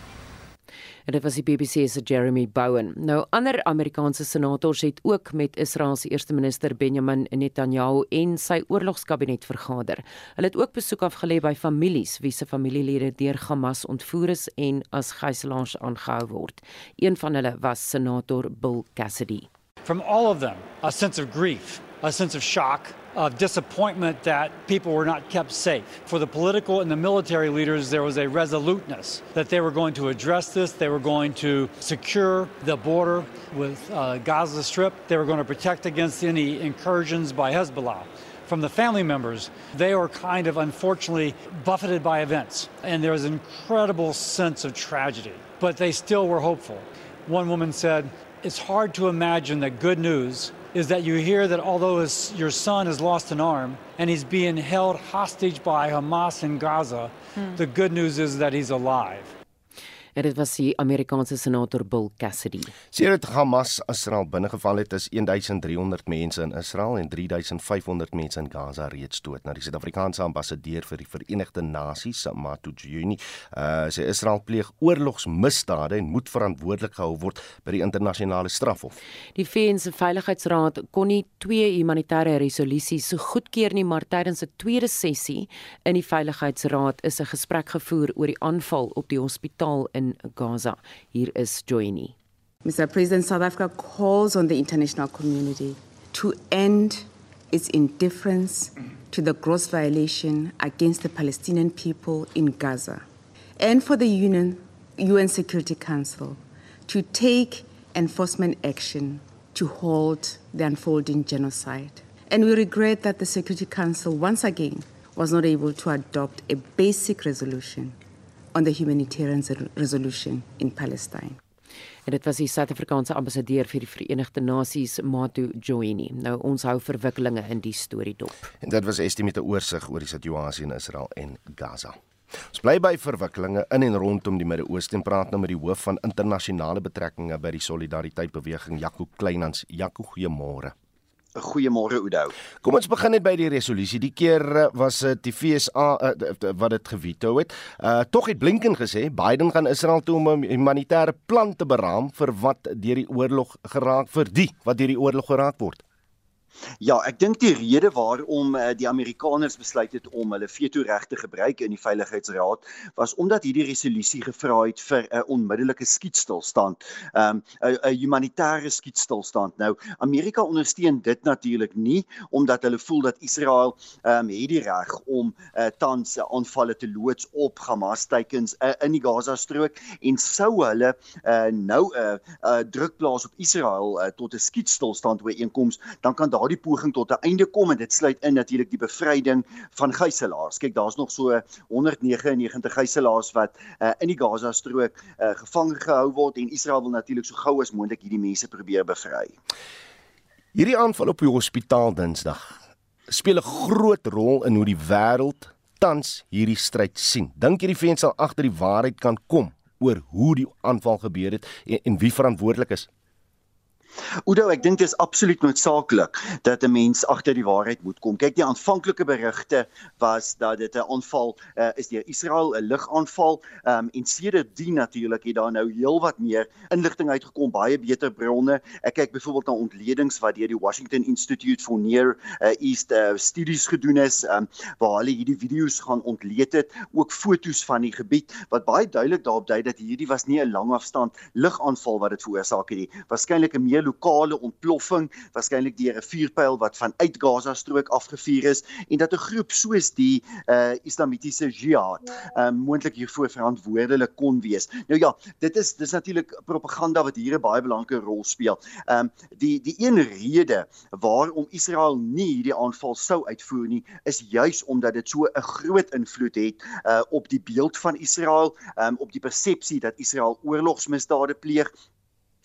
En 1.08 1.13
dit 1.15 1.24
was 1.24 1.38
die 1.39 1.43
BBC 1.43 1.86
se 1.88 2.02
Jeremy 2.04 2.50
Bowen. 2.52 2.89
Nou 3.00 3.22
ander 3.32 3.63
Amerikaanse 3.63 4.26
senators 4.28 4.82
het 4.82 5.00
ook 5.04 5.32
met 5.34 5.56
Israel 5.56 5.96
se 5.96 6.10
eerste 6.10 6.34
minister 6.34 6.76
Benjamin 6.76 7.28
Netanyahu 7.30 8.04
en 8.10 8.34
sy 8.38 8.58
oorlogskabinet 8.67 9.46
vergader. 9.48 10.04
Hulle 10.36 10.52
het 10.52 10.58
ook 10.60 10.76
besoek 10.76 11.06
afgelê 11.08 11.39
by 11.39 11.54
families 11.56 12.17
wie 12.20 12.34
se 12.36 12.46
familielede 12.46 13.13
deur 13.15 13.39
Hamas 13.48 13.86
ontvoer 13.88 14.36
is 14.36 14.50
en 14.58 14.84
as 14.91 15.13
gijslaers 15.22 15.78
aangehou 15.80 16.28
word. 16.28 16.60
Een 17.00 17.15
van 17.15 17.39
hulle 17.39 17.56
was 17.63 17.89
senator 17.89 18.52
Bill 18.52 18.84
Cassidy. 18.93 19.48
From 19.84 20.02
all 20.02 20.28
of 20.28 20.39
them, 20.39 20.60
a 20.84 20.91
sense 20.91 21.24
of 21.24 21.32
grief, 21.32 21.80
a 22.03 22.12
sense 22.12 22.36
of 22.36 22.43
shock, 22.43 22.93
of 23.15 23.38
disappointment 23.38 24.21
that 24.23 24.51
people 24.67 24.93
were 24.93 25.05
not 25.05 25.27
kept 25.29 25.51
safe. 25.51 25.83
For 26.05 26.19
the 26.19 26.27
political 26.27 26.81
and 26.81 26.91
the 26.91 26.95
military 26.95 27.49
leaders, 27.49 27.89
there 27.89 28.03
was 28.03 28.17
a 28.17 28.27
resoluteness 28.27 29.23
that 29.33 29.49
they 29.49 29.60
were 29.60 29.71
going 29.71 29.95
to 29.95 30.10
address 30.10 30.53
this. 30.53 30.73
They 30.73 30.89
were 30.89 30.99
going 30.99 31.33
to 31.36 31.69
secure 31.79 32.47
the 32.63 32.77
border 32.77 33.25
with 33.55 33.91
uh, 33.91 34.19
Gaza 34.19 34.63
Strip. 34.63 34.93
They 35.07 35.17
were 35.17 35.25
going 35.25 35.39
to 35.39 35.45
protect 35.45 35.86
against 35.88 36.23
any 36.23 36.62
incursions 36.62 37.33
by 37.33 37.53
Hezbollah. 37.53 38.03
From 38.45 38.62
the 38.62 38.69
family 38.69 39.03
members, 39.03 39.49
they 39.75 39.93
were 39.93 40.07
kind 40.07 40.47
of 40.47 40.57
unfortunately 40.57 41.33
buffeted 41.65 42.01
by 42.03 42.21
events. 42.21 42.69
And 42.83 43.03
there 43.03 43.12
was 43.12 43.25
an 43.25 43.33
incredible 43.33 44.13
sense 44.13 44.63
of 44.63 44.73
tragedy, 44.73 45.33
but 45.60 45.75
they 45.75 45.91
still 45.91 46.27
were 46.27 46.39
hopeful. 46.39 46.79
One 47.25 47.49
woman 47.49 47.73
said, 47.73 48.10
It's 48.43 48.57
hard 48.57 48.93
to 48.93 49.10
imagine 49.10 49.60
that 49.62 49.81
good 49.81 49.99
news 49.99 50.53
is 50.77 50.89
that 50.89 51.03
you 51.03 51.15
hear 51.15 51.47
that 51.47 51.59
although 51.59 52.01
his, 52.01 52.31
your 52.37 52.51
son 52.51 52.85
has 52.85 53.01
lost 53.01 53.31
an 53.31 53.41
arm 53.41 53.75
and 53.97 54.11
he's 54.11 54.23
being 54.23 54.55
held 54.55 54.95
hostage 54.95 55.63
by 55.63 55.89
Hamas 55.89 56.43
in 56.43 56.59
Gaza, 56.59 57.09
hmm. 57.33 57.55
the 57.55 57.65
good 57.65 57.91
news 57.91 58.19
is 58.19 58.37
that 58.37 58.53
he's 58.53 58.69
alive. 58.69 59.37
En 60.17 60.23
dit 60.23 60.34
was 60.34 60.56
die 60.58 60.71
Amerikaanse 60.82 61.36
senator 61.38 61.84
Bill 61.86 62.08
Cassidy. 62.17 62.63
Sedert 62.89 63.27
Hamas 63.36 63.75
Israel 63.86 64.25
binnegeval 64.25 64.80
het, 64.82 64.93
is 64.97 65.06
1300 65.13 66.08
mense 66.10 66.41
in 66.41 66.56
Israel 66.58 66.97
en 66.97 67.10
3500 67.10 68.15
mense 68.17 68.39
in 68.39 68.49
Gaza 68.49 68.88
reeds 68.89 69.21
dood. 69.21 69.43
Nou 69.45 69.53
die 69.53 69.62
Suid-Afrikaanse 69.62 70.23
ambassadeur 70.25 70.88
vir 70.89 71.03
die 71.03 71.06
Verenigde 71.12 71.62
Nasies, 71.62 72.23
Matu 72.34 72.73
Juni, 72.73 73.19
uh, 73.53 73.91
sê 73.93 74.08
Israel 74.10 74.41
pleeg 74.41 74.71
oorlogsmisdade 74.82 75.99
en 76.01 76.10
moet 76.10 76.34
verantwoordelik 76.34 76.97
gehou 76.97 77.13
word 77.21 77.43
by 77.62 77.77
die 77.77 77.84
internasionale 77.86 78.49
strafhof. 78.49 78.97
Die 79.38 79.45
VN 79.45 79.77
se 79.77 79.93
Veiligheidsraad 79.93 80.82
kon 80.97 81.13
nie 81.13 81.27
twee 81.45 81.69
humanitêre 81.75 82.39
resolusies 82.41 83.12
so 83.13 83.21
goedkeur 83.21 83.77
nie, 83.77 83.86
maar 83.86 84.10
tydens 84.10 84.41
'n 84.41 84.49
tweede 84.58 84.89
sessie 84.89 85.47
in 85.86 85.93
die 85.93 86.08
Veiligheidsraad 86.10 87.06
is 87.06 87.21
'n 87.21 87.30
gesprek 87.30 87.69
gevoer 87.77 88.10
oor 88.15 88.34
die 88.34 88.41
aanval 88.41 88.91
op 88.95 89.10
die 89.10 89.21
hospitaal 89.21 89.86
in 89.93 90.07
Gaza. 90.36 90.78
Is 91.13 91.63
Joini. 91.67 92.13
Mr. 92.65 92.91
President, 92.91 93.26
South 93.26 93.41
Africa 93.41 93.70
calls 93.70 94.36
on 94.36 94.48
the 94.48 94.58
international 94.58 95.08
community 95.08 95.76
to 96.13 96.34
end 96.52 97.04
its 97.52 97.70
indifference 97.70 98.72
to 99.12 99.22
the 99.22 99.34
gross 99.34 99.67
violation 99.67 100.52
against 100.60 101.04
the 101.04 101.10
Palestinian 101.10 101.72
people 101.72 102.28
in 102.36 102.48
Gaza, 102.48 103.04
and 103.60 103.84
for 103.84 103.96
the 103.96 104.08
UN, 104.08 104.58
UN 104.98 105.28
Security 105.28 105.76
Council 105.76 106.36
to 106.88 107.02
take 107.02 107.63
enforcement 107.96 108.58
action 108.63 109.20
to 109.54 109.67
halt 109.67 110.38
the 110.54 110.63
unfolding 110.63 111.24
genocide. 111.24 112.02
And 112.30 112.43
we 112.43 112.54
regret 112.54 113.04
that 113.04 113.20
the 113.20 113.26
Security 113.26 113.65
Council 113.65 114.15
once 114.15 114.43
again 114.43 114.84
was 115.15 115.32
not 115.32 115.46
able 115.46 115.74
to 115.74 115.89
adopt 115.89 116.41
a 116.50 116.56
basic 116.56 117.26
resolution 117.26 117.93
on 118.58 118.63
the 118.63 118.72
humanitarian 118.72 119.43
resolution 119.76 120.43
in 120.58 120.74
Palestine. 120.74 121.36
En 122.04 122.12
dit 122.12 122.24
was 122.26 122.39
die 122.39 122.48
Suid-Afrikaanse 122.48 123.13
ambassadeur 123.13 123.67
vir 123.70 123.84
die 123.84 123.89
Verenigde 123.91 124.41
Nasies, 124.41 124.96
Matu 125.04 125.50
Joini. 125.60 126.08
Nou 126.15 126.38
ons 126.48 126.63
hou 126.65 126.78
verwikkelinge 126.82 127.43
in 127.52 127.62
die 127.62 127.76
storie 127.76 128.15
dop. 128.17 128.50
En 128.63 128.72
dit 128.74 128.86
was 128.88 129.02
Estie 129.04 129.26
met 129.28 129.38
'n 129.38 129.46
oorsig 129.46 129.89
oor 129.89 130.00
die 130.00 130.08
situasie 130.08 130.63
in 130.65 130.72
Israel 130.72 131.10
en 131.15 131.38
Gaza. 131.56 131.93
Ons 132.50 132.60
bly 132.60 132.80
by 132.80 132.98
verwikkelinge 132.98 133.65
in 133.70 133.84
en 133.84 133.96
rondom 133.96 134.38
die 134.38 134.48
Midde-Ooste 134.48 134.96
en 134.96 135.04
praat 135.04 135.30
nou 135.32 135.39
met 135.39 135.50
die 135.50 135.60
hoof 135.60 135.84
van 135.84 135.98
internasionale 136.02 136.82
betrekkinge 136.82 137.38
by 137.38 137.52
die 137.52 137.62
Solidariteit 137.62 138.32
Beweging, 138.32 138.80
Jaco 138.80 139.08
Kleinhans. 139.17 139.65
Jaco, 139.67 140.04
goeiemôre. 140.04 140.74
Goeiemôre 141.41 142.02
Oudo. 142.02 142.28
Kom 142.62 142.78
ons 142.80 142.89
begin 142.89 143.15
net 143.15 143.23
by 143.26 143.36
die 143.39 143.50
resolusie. 143.52 144.00
Die 144.02 144.13
keer 144.15 144.43
eh, 144.43 144.67
was 144.78 145.00
dit 145.06 145.23
die 145.28 145.34
FSA 145.36 145.88
uh, 145.97 146.52
wat 146.58 146.76
dit 146.76 146.93
geveto 146.93 147.38
het. 147.39 147.54
Uh 147.80 148.04
tog 148.10 148.30
het 148.32 148.39
Blinken 148.39 148.78
gesê 148.78 149.08
Biden 149.13 149.52
gaan 149.52 149.67
Israel 149.67 150.02
toe 150.02 150.15
om 150.15 150.30
'n 150.30 150.47
humanitêre 150.50 151.13
plan 151.26 151.56
te 151.56 151.65
beraam 151.65 152.10
vir 152.13 152.34
wat 152.41 152.69
deur 152.73 152.95
die 153.04 153.10
oorlog 153.10 153.56
geraak 153.63 154.08
vir 154.10 154.26
die 154.32 154.50
wat 154.63 154.78
deur 154.78 154.88
die 154.88 155.00
oorlog 155.00 155.26
geraak 155.26 155.60
word. 155.60 155.87
Ja, 156.80 157.00
ek 157.08 157.20
dink 157.20 157.39
die 157.39 157.54
rede 157.58 157.89
waarom 157.96 158.56
uh, 158.56 158.72
die 158.78 158.88
Amerikaners 158.89 159.58
besluit 159.58 159.93
het 159.98 160.08
om 160.12 160.32
hulle 160.36 160.48
veto 160.48 160.84
reg 160.86 161.06
te 161.10 161.17
gebruik 161.20 161.62
in 161.62 161.74
die 161.74 161.82
Veiligheidsraad 161.82 162.65
was 162.96 163.15
omdat 163.15 163.46
hierdie 163.48 163.65
resolusie 163.67 164.22
gevra 164.26 164.60
het 164.67 164.82
vir 164.82 165.08
'n 165.08 165.17
uh, 165.17 165.24
onmiddellike 165.28 165.86
skietstilstand, 165.86 166.84
'n 167.13 167.20
um, 167.20 167.43
'n 167.62 167.98
humanitêre 167.98 168.70
skietstilstand. 168.70 169.58
Nou, 169.58 169.76
Amerika 170.00 170.41
ondersteun 170.41 171.02
dit 171.02 171.24
natuurlik 171.24 171.76
nie 171.76 172.06
omdat 172.30 172.63
hulle 172.63 172.80
voel 172.80 173.02
dat 173.02 173.17
Israel 173.20 173.78
um, 174.04 174.30
het 174.30 174.50
die 174.50 174.62
reg 174.62 174.93
om 175.06 175.34
uh, 175.56 175.67
tans 175.78 176.17
aanvalle 176.20 176.76
te 176.76 176.88
loods 176.88 177.28
op 177.32 177.60
Hamas-teikens 177.60 178.56
uh, 178.60 178.74
in 178.82 178.91
die 178.91 179.02
Gaza-strook 179.02 179.78
en 180.02 180.17
sou 180.17 180.65
hulle 180.65 180.96
uh, 181.24 181.50
nou 181.52 181.84
'n 181.93 182.00
uh, 182.00 182.17
uh, 182.41 182.63
druk 182.70 182.98
plaas 182.98 183.26
op 183.26 183.34
Israel 183.38 184.02
uh, 184.02 184.08
tot 184.15 184.34
'n 184.34 184.39
skietstilstand 184.39 185.22
ooreenkoms, 185.22 185.80
dan 186.02 186.13
kan 186.13 186.30
daar 186.30 186.46
daardie 186.47 186.63
poging 186.63 186.93
tot 186.93 187.12
'n 187.12 187.19
einde 187.27 187.45
kom 187.45 187.71
en 187.71 187.77
dit 187.77 187.93
sluit 187.93 188.17
in 188.23 188.33
natuurlik 188.33 188.69
die 188.69 188.79
bevryding 188.79 189.43
van 189.75 189.93
gijslaers. 189.93 190.57
Kyk, 190.57 190.73
daar's 190.73 190.95
nog 190.95 191.12
so 191.12 191.41
199 191.67 192.73
gijslaers 192.73 193.31
wat 193.31 193.57
uh, 193.79 193.91
in 193.99 194.07
die 194.07 194.17
Gaza 194.17 194.51
strook 194.51 194.93
uh, 195.19 195.36
gevang 195.36 195.75
gehou 195.83 196.12
word 196.13 196.38
en 196.38 196.49
Israel 196.49 196.81
wil 196.81 196.91
natuurlik 196.91 197.25
so 197.25 197.36
gou 197.36 197.62
as 197.62 197.71
moontlik 197.71 198.01
hierdie 198.01 198.19
mense 198.19 198.47
probeer 198.47 198.86
bevry. 198.86 199.27
Hierdie 200.51 200.77
aanval 200.77 201.07
op 201.07 201.19
die 201.19 201.29
hospitaal 201.29 201.93
Dinsdag 201.93 202.39
speel 203.07 203.38
'n 203.38 203.41
groot 203.67 204.07
rol 204.07 204.45
in 204.45 204.55
hoe 204.55 204.65
die 204.65 204.77
wêreld 204.77 205.51
tans 205.79 206.25
hierdie 206.29 206.57
stryd 206.57 206.97
sien. 206.97 207.31
Dink 207.36 207.62
jy 207.62 207.67
die 207.67 207.75
VN 207.75 207.97
sal 207.97 208.13
agter 208.17 208.43
die 208.43 208.60
waarheid 208.60 208.99
kan 208.99 209.17
kom 209.27 209.53
oor 209.79 210.01
hoe 210.10 210.36
die 210.36 210.47
aanval 210.62 210.97
gebeur 210.97 211.31
het 211.31 211.45
en, 211.65 211.79
en 211.83 211.97
wie 211.97 212.13
verantwoordelik 212.13 212.71
is? 212.71 212.88
Oudo, 214.25 214.47
ek 214.53 214.63
dink 214.63 214.79
dit 214.79 214.88
is 214.88 214.95
absoluut 215.03 215.41
noodsaaklik 215.41 216.19
dat 216.43 216.63
'n 216.63 216.71
mens 216.71 217.05
agter 217.07 217.33
die 217.33 217.45
waarheid 217.45 217.81
moet 217.83 217.99
kom. 217.99 218.17
Kyk, 218.17 218.36
die 218.36 218.45
aanvanklike 218.45 219.05
berigte 219.05 219.67
was 219.99 220.36
dat 220.38 220.57
dit 220.57 220.75
'n 220.75 220.86
aanval 220.89 221.36
uh, 221.55 221.71
is 221.75 221.88
deur 221.88 222.03
Israel, 222.05 222.55
'n 222.55 222.67
lugaanval, 222.67 223.41
um, 223.65 223.89
en 223.89 224.05
sedertdien 224.05 224.73
natuurlik 224.73 225.23
het 225.23 225.36
daar 225.36 225.51
nou 225.51 225.71
heelwat 225.71 226.19
meer 226.19 226.47
inligting 226.69 227.10
uitgekom, 227.10 227.51
baie 227.51 227.79
beter 227.79 228.12
bronne. 228.12 228.62
Ek 228.83 228.93
kyk 228.93 229.12
byvoorbeeld 229.12 229.47
na 229.47 229.53
ontledings 229.53 230.19
wat 230.19 230.36
deur 230.36 230.47
die 230.47 230.60
Washington 230.60 231.03
Institute 231.05 231.63
for 231.63 231.79
Near 231.79 232.17
uh, 232.41 232.53
East 232.60 232.91
uh, 232.91 233.15
Studies 233.15 233.67
gedoen 233.67 233.97
is, 233.97 234.23
um, 234.23 234.47
waar 234.79 234.97
hulle 235.01 235.15
hierdie 235.15 235.38
video's 235.38 235.79
gaan 235.79 236.01
ontleed 236.01 236.53
het, 236.53 236.71
ook 236.93 237.12
fotos 237.12 237.65
van 237.65 237.81
die 237.81 237.93
gebied 237.93 238.33
wat 238.49 238.65
baie 238.65 238.89
duidelik 238.89 239.23
daarop 239.23 239.47
dui 239.47 239.62
dat 239.62 239.77
hierdie 239.77 240.07
was 240.07 240.25
nie 240.25 240.39
'n 240.39 240.51
langafstand 240.51 241.13
lugaanval 241.33 241.99
wat 241.99 242.10
dit 242.10 242.23
veroorsaak 242.23 242.69
het 242.69 242.77
nie. 242.77 242.89
Waarskynlik 243.07 243.55
'n 243.55 243.63
meer 243.63 243.87
lokale 243.88 244.39
ontploffing, 244.39 245.10
waarskynlik 245.34 245.78
deur 245.78 245.97
'n 245.97 246.08
vuurpyl 246.12 246.58
wat 246.63 246.78
vanuit 246.78 247.15
Gaza 247.23 247.54
strook 247.54 247.89
afgevuur 247.89 248.43
is 248.54 248.63
en 248.89 248.97
dat 248.97 249.13
'n 249.13 249.26
groep 249.28 249.52
soos 249.52 249.91
die 249.93 250.23
uh 250.47 250.76
Islamitiese 250.84 251.50
Jihad 251.50 252.12
um 252.36 252.56
moontlik 252.67 252.95
hiervoor 252.95 253.30
verantwoordelik 253.30 254.15
kon 254.15 254.41
wees. 254.41 254.67
Nou 254.88 255.00
ja, 255.00 255.15
dit 255.39 255.58
is 255.58 255.76
dis 255.76 255.91
natuurlik 255.91 256.34
propaganda 256.45 257.04
wat 257.04 257.15
hier 257.15 257.36
'n 257.36 257.41
baie 257.41 257.62
belangrike 257.62 258.04
rol 258.06 258.23
speel. 258.23 258.60
Um 258.91 259.12
die 259.38 259.62
die 259.62 259.76
een 259.78 260.02
rede 260.02 260.67
waarom 260.89 261.47
Israel 261.50 261.97
nie 261.97 262.34
hierdie 262.36 262.56
aanval 262.56 262.95
sou 262.95 263.26
uitvoer 263.28 263.67
nie, 263.67 263.84
is 264.04 264.23
juis 264.30 264.63
omdat 264.65 264.93
dit 264.93 265.10
so 265.10 265.26
'n 265.26 265.41
groot 265.41 265.93
invloed 265.93 266.36
het 266.36 266.56
uh 266.86 267.02
op 267.10 267.30
die 267.30 267.41
beeld 267.41 267.78
van 267.78 267.95
Israel, 267.95 268.56
um 268.76 268.97
op 269.00 269.12
die 269.12 269.21
persepsie 269.21 269.80
dat 269.80 269.93
Israel 269.97 270.39
oorlogsmisdade 270.43 271.34
pleeg 271.34 271.71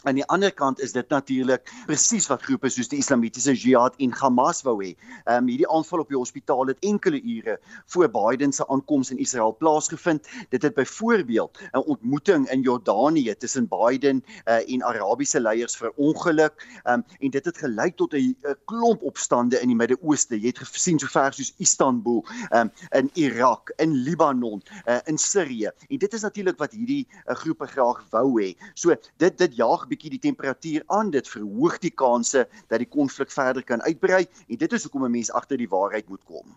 Aan 0.03 0.19
die 0.19 0.27
ander 0.27 0.51
kant 0.51 0.81
is 0.83 0.93
dit 0.93 1.09
natuurlik 1.15 1.69
presies 1.87 2.27
wat 2.27 2.43
groepe 2.43 2.67
soos 2.75 2.89
die 2.91 2.99
Islamitiese 2.99 3.53
Jihad 3.55 3.95
en 4.03 4.11
Hamas 4.19 4.65
wou 4.67 4.75
hê. 4.81 4.97
Ehm 5.25 5.45
um, 5.45 5.51
hierdie 5.53 5.69
aanval 5.71 6.03
op 6.03 6.09
die 6.11 6.19
hospitaal 6.19 6.73
het 6.73 6.81
enkele 6.83 7.21
ure 7.23 7.59
voor 7.95 8.09
Biden 8.11 8.53
se 8.53 8.67
aankoms 8.67 9.13
in 9.15 9.21
Israel 9.23 9.55
plaasgevind. 9.59 10.27
Dit 10.51 10.63
het 10.63 10.75
byvoorbeeld 10.75 11.59
'n 11.73 11.85
ontmoeting 11.87 12.49
in 12.51 12.61
Jordanië 12.63 13.35
tussen 13.39 13.69
Biden 13.69 14.25
uh, 14.49 14.73
en 14.73 14.83
Arabiese 14.83 15.41
leiers 15.41 15.77
verongeluk. 15.77 16.67
Ehm 16.83 16.95
um, 16.99 17.05
en 17.19 17.31
dit 17.31 17.45
het 17.45 17.59
gelei 17.59 17.95
tot 17.95 18.15
'n 18.15 18.37
klomp 18.65 19.03
opstande 19.03 19.61
in 19.61 19.69
die 19.69 19.77
Midde-Ooste. 19.77 20.41
Jy 20.41 20.47
het 20.47 20.59
gesien 20.59 20.99
so 20.99 21.07
ver 21.07 21.33
soos 21.33 21.55
Istanbul, 21.59 22.27
ehm 22.51 22.61
um, 22.61 22.71
in 22.91 23.11
Irak, 23.15 23.73
in 23.77 23.95
Libanon, 23.95 24.63
uh, 24.89 24.99
in 25.05 25.19
Sirië. 25.19 25.71
En 25.89 25.99
dit 25.99 26.13
is 26.13 26.21
natuurlik 26.21 26.59
wat 26.59 26.73
hierdie 26.73 27.07
uh, 27.27 27.35
groepe 27.35 27.67
graag 27.67 28.03
wou 28.11 28.43
hê. 28.43 28.57
So 28.75 28.95
dit 29.17 29.39
dit 29.39 29.55
jaag 29.55 29.89
bietjie 29.93 30.13
die 30.17 30.23
temperatuur 30.29 30.87
aan, 30.87 31.13
dit 31.15 31.29
verhoog 31.29 31.79
die 31.85 31.95
kanse 32.05 32.47
dat 32.69 32.83
die 32.83 32.89
konflik 32.89 33.31
verder 33.31 33.65
kan 33.67 33.85
uitbrei 33.85 34.25
en 34.49 34.57
dit 34.65 34.73
is 34.73 34.89
hoekom 34.89 35.05
'n 35.05 35.17
mens 35.19 35.33
agter 35.33 35.59
die 35.59 35.69
waarheid 35.69 36.09
moet 36.09 36.25
kom. 36.25 36.57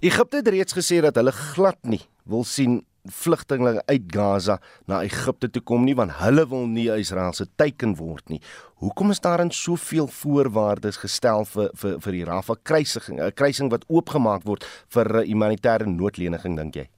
Egipte 0.00 0.36
het 0.36 0.48
reeds 0.48 0.72
gesê 0.72 1.00
dat 1.02 1.16
hulle 1.18 1.32
glad 1.32 1.78
nie 1.82 2.04
wil 2.24 2.44
sien 2.44 2.84
vlugtelinge 3.08 3.82
uit 3.86 4.02
Gaza 4.12 4.58
na 4.86 5.02
Egipte 5.02 5.50
toe 5.50 5.62
kom 5.62 5.84
nie 5.84 5.94
want 5.98 6.18
hulle 6.20 6.44
wil 6.48 6.66
nie 6.66 6.88
Israel 6.92 7.32
se 7.32 7.46
teiken 7.56 7.96
word 7.96 8.28
nie. 8.28 8.40
Hoekom 8.82 9.10
is 9.10 9.20
daar 9.20 9.40
in 9.40 9.50
soveel 9.50 10.06
voorwaardes 10.06 11.00
gestel 11.04 11.44
vir 11.54 11.70
vir 11.74 11.98
vir 12.04 12.12
die 12.12 12.24
Rafah 12.24 12.56
kruising, 12.62 13.20
'n 13.20 13.32
kruising 13.32 13.70
wat 13.70 13.84
oopgemaak 13.88 14.44
word 14.44 14.64
vir 14.88 15.24
humanitêre 15.24 15.86
noodleniging 15.86 16.56
dink 16.56 16.74
jy? 16.74 16.88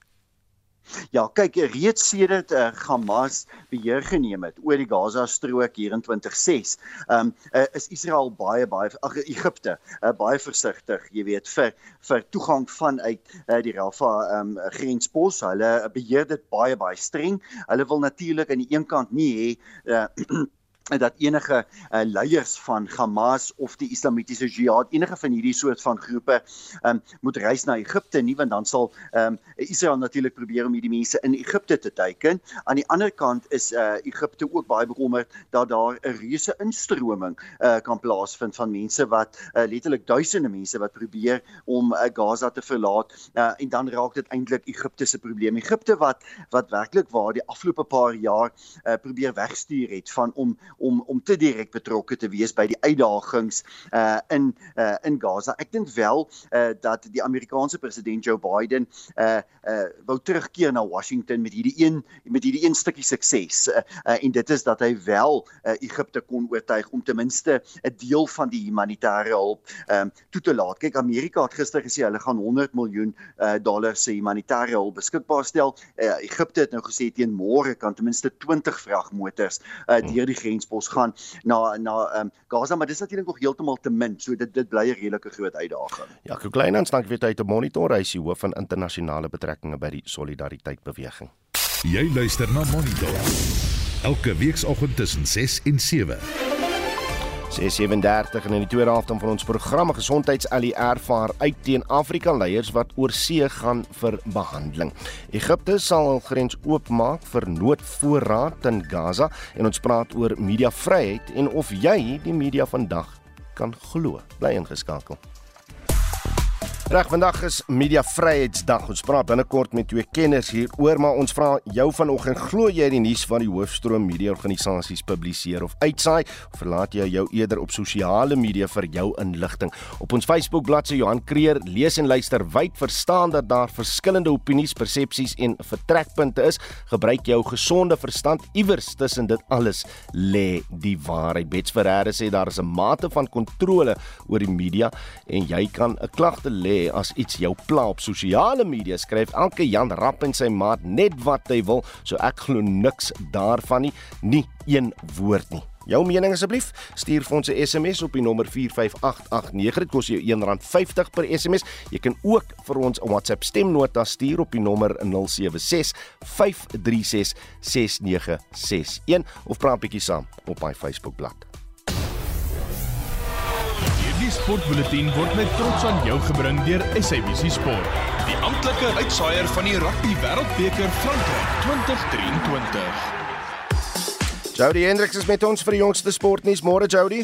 Ja, 1.14 1.26
kyk, 1.34 1.56
reeds 1.74 2.04
sedert 2.10 2.52
uh, 2.54 2.70
Hamas 2.86 3.44
beheer 3.72 4.04
geneem 4.06 4.44
het 4.46 4.58
oor 4.64 4.80
die 4.80 4.88
Gaza 4.90 5.26
strook 5.30 5.78
hier 5.78 5.94
in 5.96 6.02
2006, 6.04 6.76
um, 7.08 7.32
uh, 7.54 7.64
is 7.78 7.88
Israel 7.94 8.30
baie 8.34 8.66
baie 8.70 8.90
ag 9.06 9.16
Egipte 9.24 9.76
uh, 10.00 10.12
baie 10.16 10.38
versigtig, 10.42 11.06
jy 11.14 11.26
weet, 11.28 11.50
vir 11.50 11.74
vir 12.08 12.24
toegang 12.34 12.66
vanuit 12.70 13.34
uh, 13.46 13.60
die 13.64 13.74
Rafah 13.76 14.40
um, 14.40 14.54
grenspos. 14.76 15.42
Hulle 15.46 15.72
beheer 15.94 16.28
dit 16.30 16.46
baie 16.52 16.78
baie 16.80 16.98
streng. 16.98 17.40
Hulle 17.66 17.86
wil 17.90 18.02
natuurlik 18.06 18.50
aan 18.50 18.64
die 18.64 18.70
een 18.74 18.86
kant 18.88 19.12
nie 19.14 19.30
hê 19.40 19.50
uh, 19.90 20.06
dat 20.98 21.14
enige 21.18 21.64
uh, 21.90 22.00
leiers 22.04 22.58
van 22.58 22.88
Hamas 22.96 23.52
of 23.56 23.76
die 23.76 23.90
Islamitiese 23.90 24.46
Jihad 24.46 24.86
enige 24.90 25.16
van 25.16 25.32
hierdie 25.32 25.54
soort 25.54 25.82
van 25.82 25.98
groepe 26.00 26.42
um, 26.82 27.02
moet 27.20 27.36
reis 27.36 27.64
na 27.64 27.76
Egipte 27.76 28.22
nie 28.22 28.36
want 28.36 28.50
dan 28.50 28.64
sal 28.64 28.92
um, 29.12 29.38
Israel 29.56 29.98
natuurlik 29.98 30.34
probeer 30.34 30.66
om 30.66 30.72
hierdie 30.72 30.90
mense 30.90 31.20
in 31.22 31.34
Egipte 31.34 31.78
te 31.78 31.92
teiken. 31.92 32.40
Aan 32.64 32.80
die 32.80 32.86
ander 32.88 33.10
kant 33.10 33.46
is 33.54 33.72
uh, 33.72 33.98
Egipte 34.02 34.48
ook 34.52 34.66
baie 34.66 34.86
bekommerd 34.86 35.30
dat 35.50 35.68
daar 35.68 35.98
'n 36.02 36.16
reuse 36.20 36.54
instroming 36.58 37.36
uh, 37.58 37.78
kan 37.80 38.00
plaasvind 38.00 38.56
van 38.56 38.70
mense 38.70 39.06
wat 39.06 39.38
uh, 39.54 39.66
letterlik 39.66 40.06
duisende 40.06 40.48
mense 40.48 40.78
wat 40.78 40.92
probeer 40.92 41.42
om 41.64 41.92
uh, 41.92 42.08
Gaza 42.12 42.50
te 42.50 42.62
verlaat 42.62 43.12
uh, 43.34 43.52
en 43.56 43.68
dan 43.68 43.88
raak 43.90 44.14
dit 44.14 44.26
eintlik 44.28 44.66
Egipte 44.66 45.04
se 45.04 45.18
probleem. 45.18 45.56
Egipte 45.56 45.96
wat 45.96 46.24
wat 46.50 46.70
werklik 46.70 47.10
waar 47.10 47.32
die 47.32 47.46
afgelope 47.46 47.84
paar 47.84 48.14
jaar 48.14 48.52
uh, 48.84 48.94
probeer 49.02 49.34
wegstuur 49.34 49.90
het 49.90 50.10
van 50.10 50.32
om 50.34 50.58
om 50.80 51.02
om 51.06 51.20
te 51.22 51.36
direk 51.36 51.70
betrokke 51.74 52.16
te 52.16 52.28
wees 52.32 52.52
by 52.56 52.66
die 52.70 52.78
uitdagings 52.80 53.62
uh 53.92 54.18
in 54.32 54.50
uh 54.76 54.96
in 55.06 55.18
Gaza. 55.20 55.54
Ek 55.60 55.72
dink 55.72 55.90
wel 55.94 56.26
uh 56.50 56.72
dat 56.80 57.06
die 57.12 57.22
Amerikaanse 57.22 57.78
president 57.78 58.24
Joe 58.24 58.38
Biden 58.40 58.88
uh 59.16 59.40
uh 59.68 59.88
wou 60.08 60.18
terugkeer 60.18 60.72
na 60.72 60.84
Washington 60.86 61.42
met 61.44 61.54
hierdie 61.56 61.76
een 61.84 62.00
met 62.24 62.44
hierdie 62.44 62.64
een 62.66 62.74
stukkie 62.74 63.04
sukses. 63.04 63.66
Uh, 63.68 63.84
uh 64.04 64.18
en 64.20 64.32
dit 64.32 64.50
is 64.50 64.64
dat 64.66 64.80
hy 64.80 64.94
wel 65.04 65.44
uh 65.64 65.76
Egipte 65.80 66.20
kon 66.20 66.48
oortuig 66.50 66.88
om 66.90 67.04
ten 67.04 67.16
minste 67.16 67.60
'n 67.82 67.94
deel 68.00 68.26
van 68.26 68.48
die 68.48 68.62
humanitêre 68.64 69.34
hulp 69.34 69.68
um 69.92 70.12
toe 70.30 70.40
te 70.40 70.54
laat. 70.54 70.78
Kyk, 70.78 70.96
Amerika 70.96 71.42
het 71.42 71.54
gister 71.54 71.82
gesê 71.82 72.04
hulle 72.06 72.20
gaan 72.20 72.36
100 72.36 72.74
miljoen 72.74 73.14
uh 73.38 73.58
dollar 73.62 73.96
se 73.96 74.12
humanitêre 74.12 74.76
hulp 74.76 74.94
beskikbaar 74.94 75.44
stel. 75.44 75.76
Uh 75.96 76.16
Egipte 76.24 76.60
het 76.60 76.72
nou 76.72 76.82
gesê 76.82 77.10
teen 77.12 77.32
môre 77.32 77.74
kan 77.74 77.94
ten 77.94 78.04
minste 78.04 78.30
20 78.38 78.80
vragmotors 78.80 79.60
uh 79.88 80.00
deur 80.00 80.26
die 80.26 80.38
grens 80.38 80.66
grensbos 80.70 80.88
gaan 80.88 81.14
na 81.42 81.76
na 81.76 82.06
ehm 82.14 82.26
um, 82.26 82.30
Gaza, 82.48 82.76
maar 82.76 82.86
dis 82.86 83.00
natuurlik 83.00 83.26
nog 83.26 83.38
heeltemal 83.38 83.78
te 83.80 83.90
min. 83.90 84.14
So 84.18 84.34
dit 84.34 84.54
dit 84.54 84.68
bly 84.68 84.90
'n 84.90 84.94
redelike 84.94 85.30
groot 85.30 85.54
uitdaging. 85.54 86.08
Ja, 86.22 86.34
Kleinhans, 86.34 86.90
dank 86.90 87.06
weet 87.06 87.22
hy 87.22 87.34
te 87.34 87.44
monitor 87.44 87.92
hy 87.92 88.00
is 88.00 88.12
die 88.12 88.20
hoof 88.20 88.38
van 88.38 88.52
internasionale 88.52 89.28
betrekkinge 89.28 89.78
by 89.78 89.90
die 89.90 90.02
Solidariteit 90.04 90.82
beweging. 90.82 91.30
Jy 91.82 92.10
luister 92.14 92.46
na 92.52 92.64
Monitor. 92.72 93.08
Elke 94.02 94.36
weekoggend 94.36 94.96
tussen 94.96 95.26
6 95.26 95.60
en 95.64 95.78
7. 95.78 96.49
637 97.50 98.44
en 98.46 98.52
in 98.54 98.62
die 98.62 98.68
tweede 98.70 98.92
helfte 98.92 99.16
van 99.18 99.32
ons 99.32 99.44
programme 99.44 99.94
gesondheids-Ali 99.96 100.70
ervaar 100.78 101.32
uit 101.42 101.56
teen 101.66 101.82
Afrika 101.90 102.30
leiers 102.32 102.70
wat 102.76 102.92
oor 102.94 103.10
see 103.10 103.48
gaan 103.50 103.82
vir 103.98 104.20
behandeling. 104.30 104.92
Egipte 105.34 105.80
sal 105.82 106.06
hul 106.12 106.22
grens 106.28 106.54
oopmaak 106.62 107.26
vir 107.32 107.48
noodvoorraad 107.50 108.70
in 108.70 108.84
Gaza 108.92 109.32
en 109.58 109.66
ons 109.66 109.82
praat 109.82 110.14
oor 110.14 110.36
mediavryheid 110.38 111.34
en 111.34 111.50
of 111.50 111.74
jy 111.74 112.20
die 112.22 112.36
media 112.36 112.68
vandag 112.70 113.10
kan 113.58 113.74
glo. 113.90 114.22
Bly 114.38 114.54
ingeskakel. 114.62 115.18
Reg, 116.90 117.06
vandag 117.06 117.36
is 117.46 117.60
Media 117.70 118.00
Vryheidsdag. 118.02 118.88
Ons 118.90 119.04
praat 119.06 119.28
binnekort 119.28 119.76
met 119.78 119.86
twee 119.86 120.02
kenners 120.10 120.48
hieroor, 120.50 120.98
maar 120.98 121.20
ons 121.22 121.30
vra 121.30 121.52
jou 121.70 121.84
vanoggend, 121.94 122.40
glo 122.50 122.66
jy 122.66 122.88
die 122.90 122.98
nuus 122.98 123.20
wat 123.30 123.44
die 123.44 123.46
hoofstroom 123.46 124.08
media 124.08 124.32
organisasies 124.34 125.04
publiseer 125.06 125.62
of 125.62 125.76
uitsaai, 125.84 126.24
of 126.26 126.58
verlaat 126.58 126.96
jy 126.98 127.06
jou 127.12 127.22
eerder 127.38 127.60
op 127.62 127.70
sosiale 127.70 128.34
media 128.34 128.66
vir 128.72 128.88
jou 128.96 129.04
inligting? 129.22 129.70
Op 130.02 130.16
ons 130.18 130.26
Facebook 130.26 130.66
bladsy 130.66 130.98
Johan 130.98 131.22
Creer 131.22 131.60
lees 131.62 132.00
en 132.02 132.10
luister 132.10 132.42
wyd 132.56 132.74
verstaan 132.74 133.36
dat 133.36 133.46
daar 133.46 133.70
verskillende 133.70 134.34
opinies, 134.34 134.74
persepsies 134.74 135.36
en 135.38 135.54
vertrekpunte 135.62 136.48
is. 136.50 136.58
Gebruik 136.90 137.30
jou 137.30 137.38
gesonde 137.52 138.00
verstand 138.02 138.42
iewers 138.50 138.96
tussen 138.98 139.30
dit 139.30 139.46
alles 139.54 139.84
lê 140.10 140.64
die 140.82 140.96
waarheid. 141.06 141.46
Bets 141.54 141.70
Ferreira 141.70 142.10
sê 142.10 142.32
daar 142.34 142.50
is 142.50 142.58
'n 142.58 142.66
mate 142.66 143.06
van 143.14 143.30
kontrole 143.30 143.94
oor 144.26 144.40
die 144.40 144.50
media 144.50 144.90
en 145.28 145.46
jy 145.46 145.70
kan 145.70 145.94
'n 146.02 146.10
klagte 146.18 146.50
lê 146.50 146.79
as 146.88 147.12
iets 147.16 147.40
jou 147.42 147.54
pla 147.66 147.88
op 147.92 148.00
sosiale 148.00 148.64
media 148.64 148.96
skryf 149.00 149.34
elke 149.34 149.66
Jan 149.68 149.92
Rapp 150.00 150.24
en 150.26 150.32
sy 150.36 150.48
maat 150.48 150.84
net 150.84 151.16
wat 151.24 151.50
hy 151.52 151.60
wil 151.62 151.84
so 152.02 152.16
ek 152.16 152.46
glo 152.46 152.64
niks 152.64 153.12
daarvan 153.34 153.88
nie 153.88 153.92
nie 154.22 154.44
een 154.66 154.94
woord 155.18 155.50
nie 155.50 155.64
Jou 155.88 156.04
mening 156.06 156.34
asseblief, 156.36 156.68
stuur 156.94 157.24
vir 157.24 157.36
ons 157.36 157.48
'n 157.48 157.66
SMS 157.66 158.02
op 158.02 158.12
die 158.12 158.22
nommer 158.22 158.46
45889. 158.46 159.78
Dit 159.78 159.90
kos 159.90 160.06
jou 160.06 160.20
R1.50 160.20 161.10
per 161.10 161.24
SMS. 161.38 161.64
Jy 161.90 161.98
kan 161.98 162.16
ook 162.22 162.44
vir 162.64 162.76
ons 162.76 163.00
'n 163.00 163.08
WhatsApp 163.08 163.42
stemnota 163.44 164.04
stuur 164.04 164.40
op 164.40 164.52
die 164.52 164.60
nommer 164.60 164.96
076 165.00 165.92
536 166.20 167.34
6961 167.60 169.24
of 169.46 169.58
praat 169.58 169.80
bietjie 169.80 170.00
saam 170.00 170.26
op 170.46 170.60
my 170.62 170.74
Facebookblad. 170.74 171.59
Sportbulletin 174.50 175.06
word 175.14 175.30
met 175.38 175.46
trots 175.54 175.84
aan 175.86 176.00
jou 176.02 176.16
gebring 176.26 176.56
deur 176.66 176.82
SABC 176.98 177.46
Sport, 177.54 177.92
die 178.26 178.34
amptelike 178.42 178.88
uitsaaier 178.98 179.46
van 179.54 179.62
die 179.68 179.76
Rugby 179.78 180.16
Wêreldbeker 180.24 180.88
Frankryk 180.96 181.52
2023. 181.68 184.58
Jody 184.58 184.82
Hendricks 184.88 185.20
is 185.22 185.28
met 185.30 185.46
ons 185.46 185.62
vir 185.62 185.76
die 185.76 185.82
jongste 185.84 186.10
sportnuus. 186.10 186.64
Môre 186.66 186.90
Jody. 186.90 187.22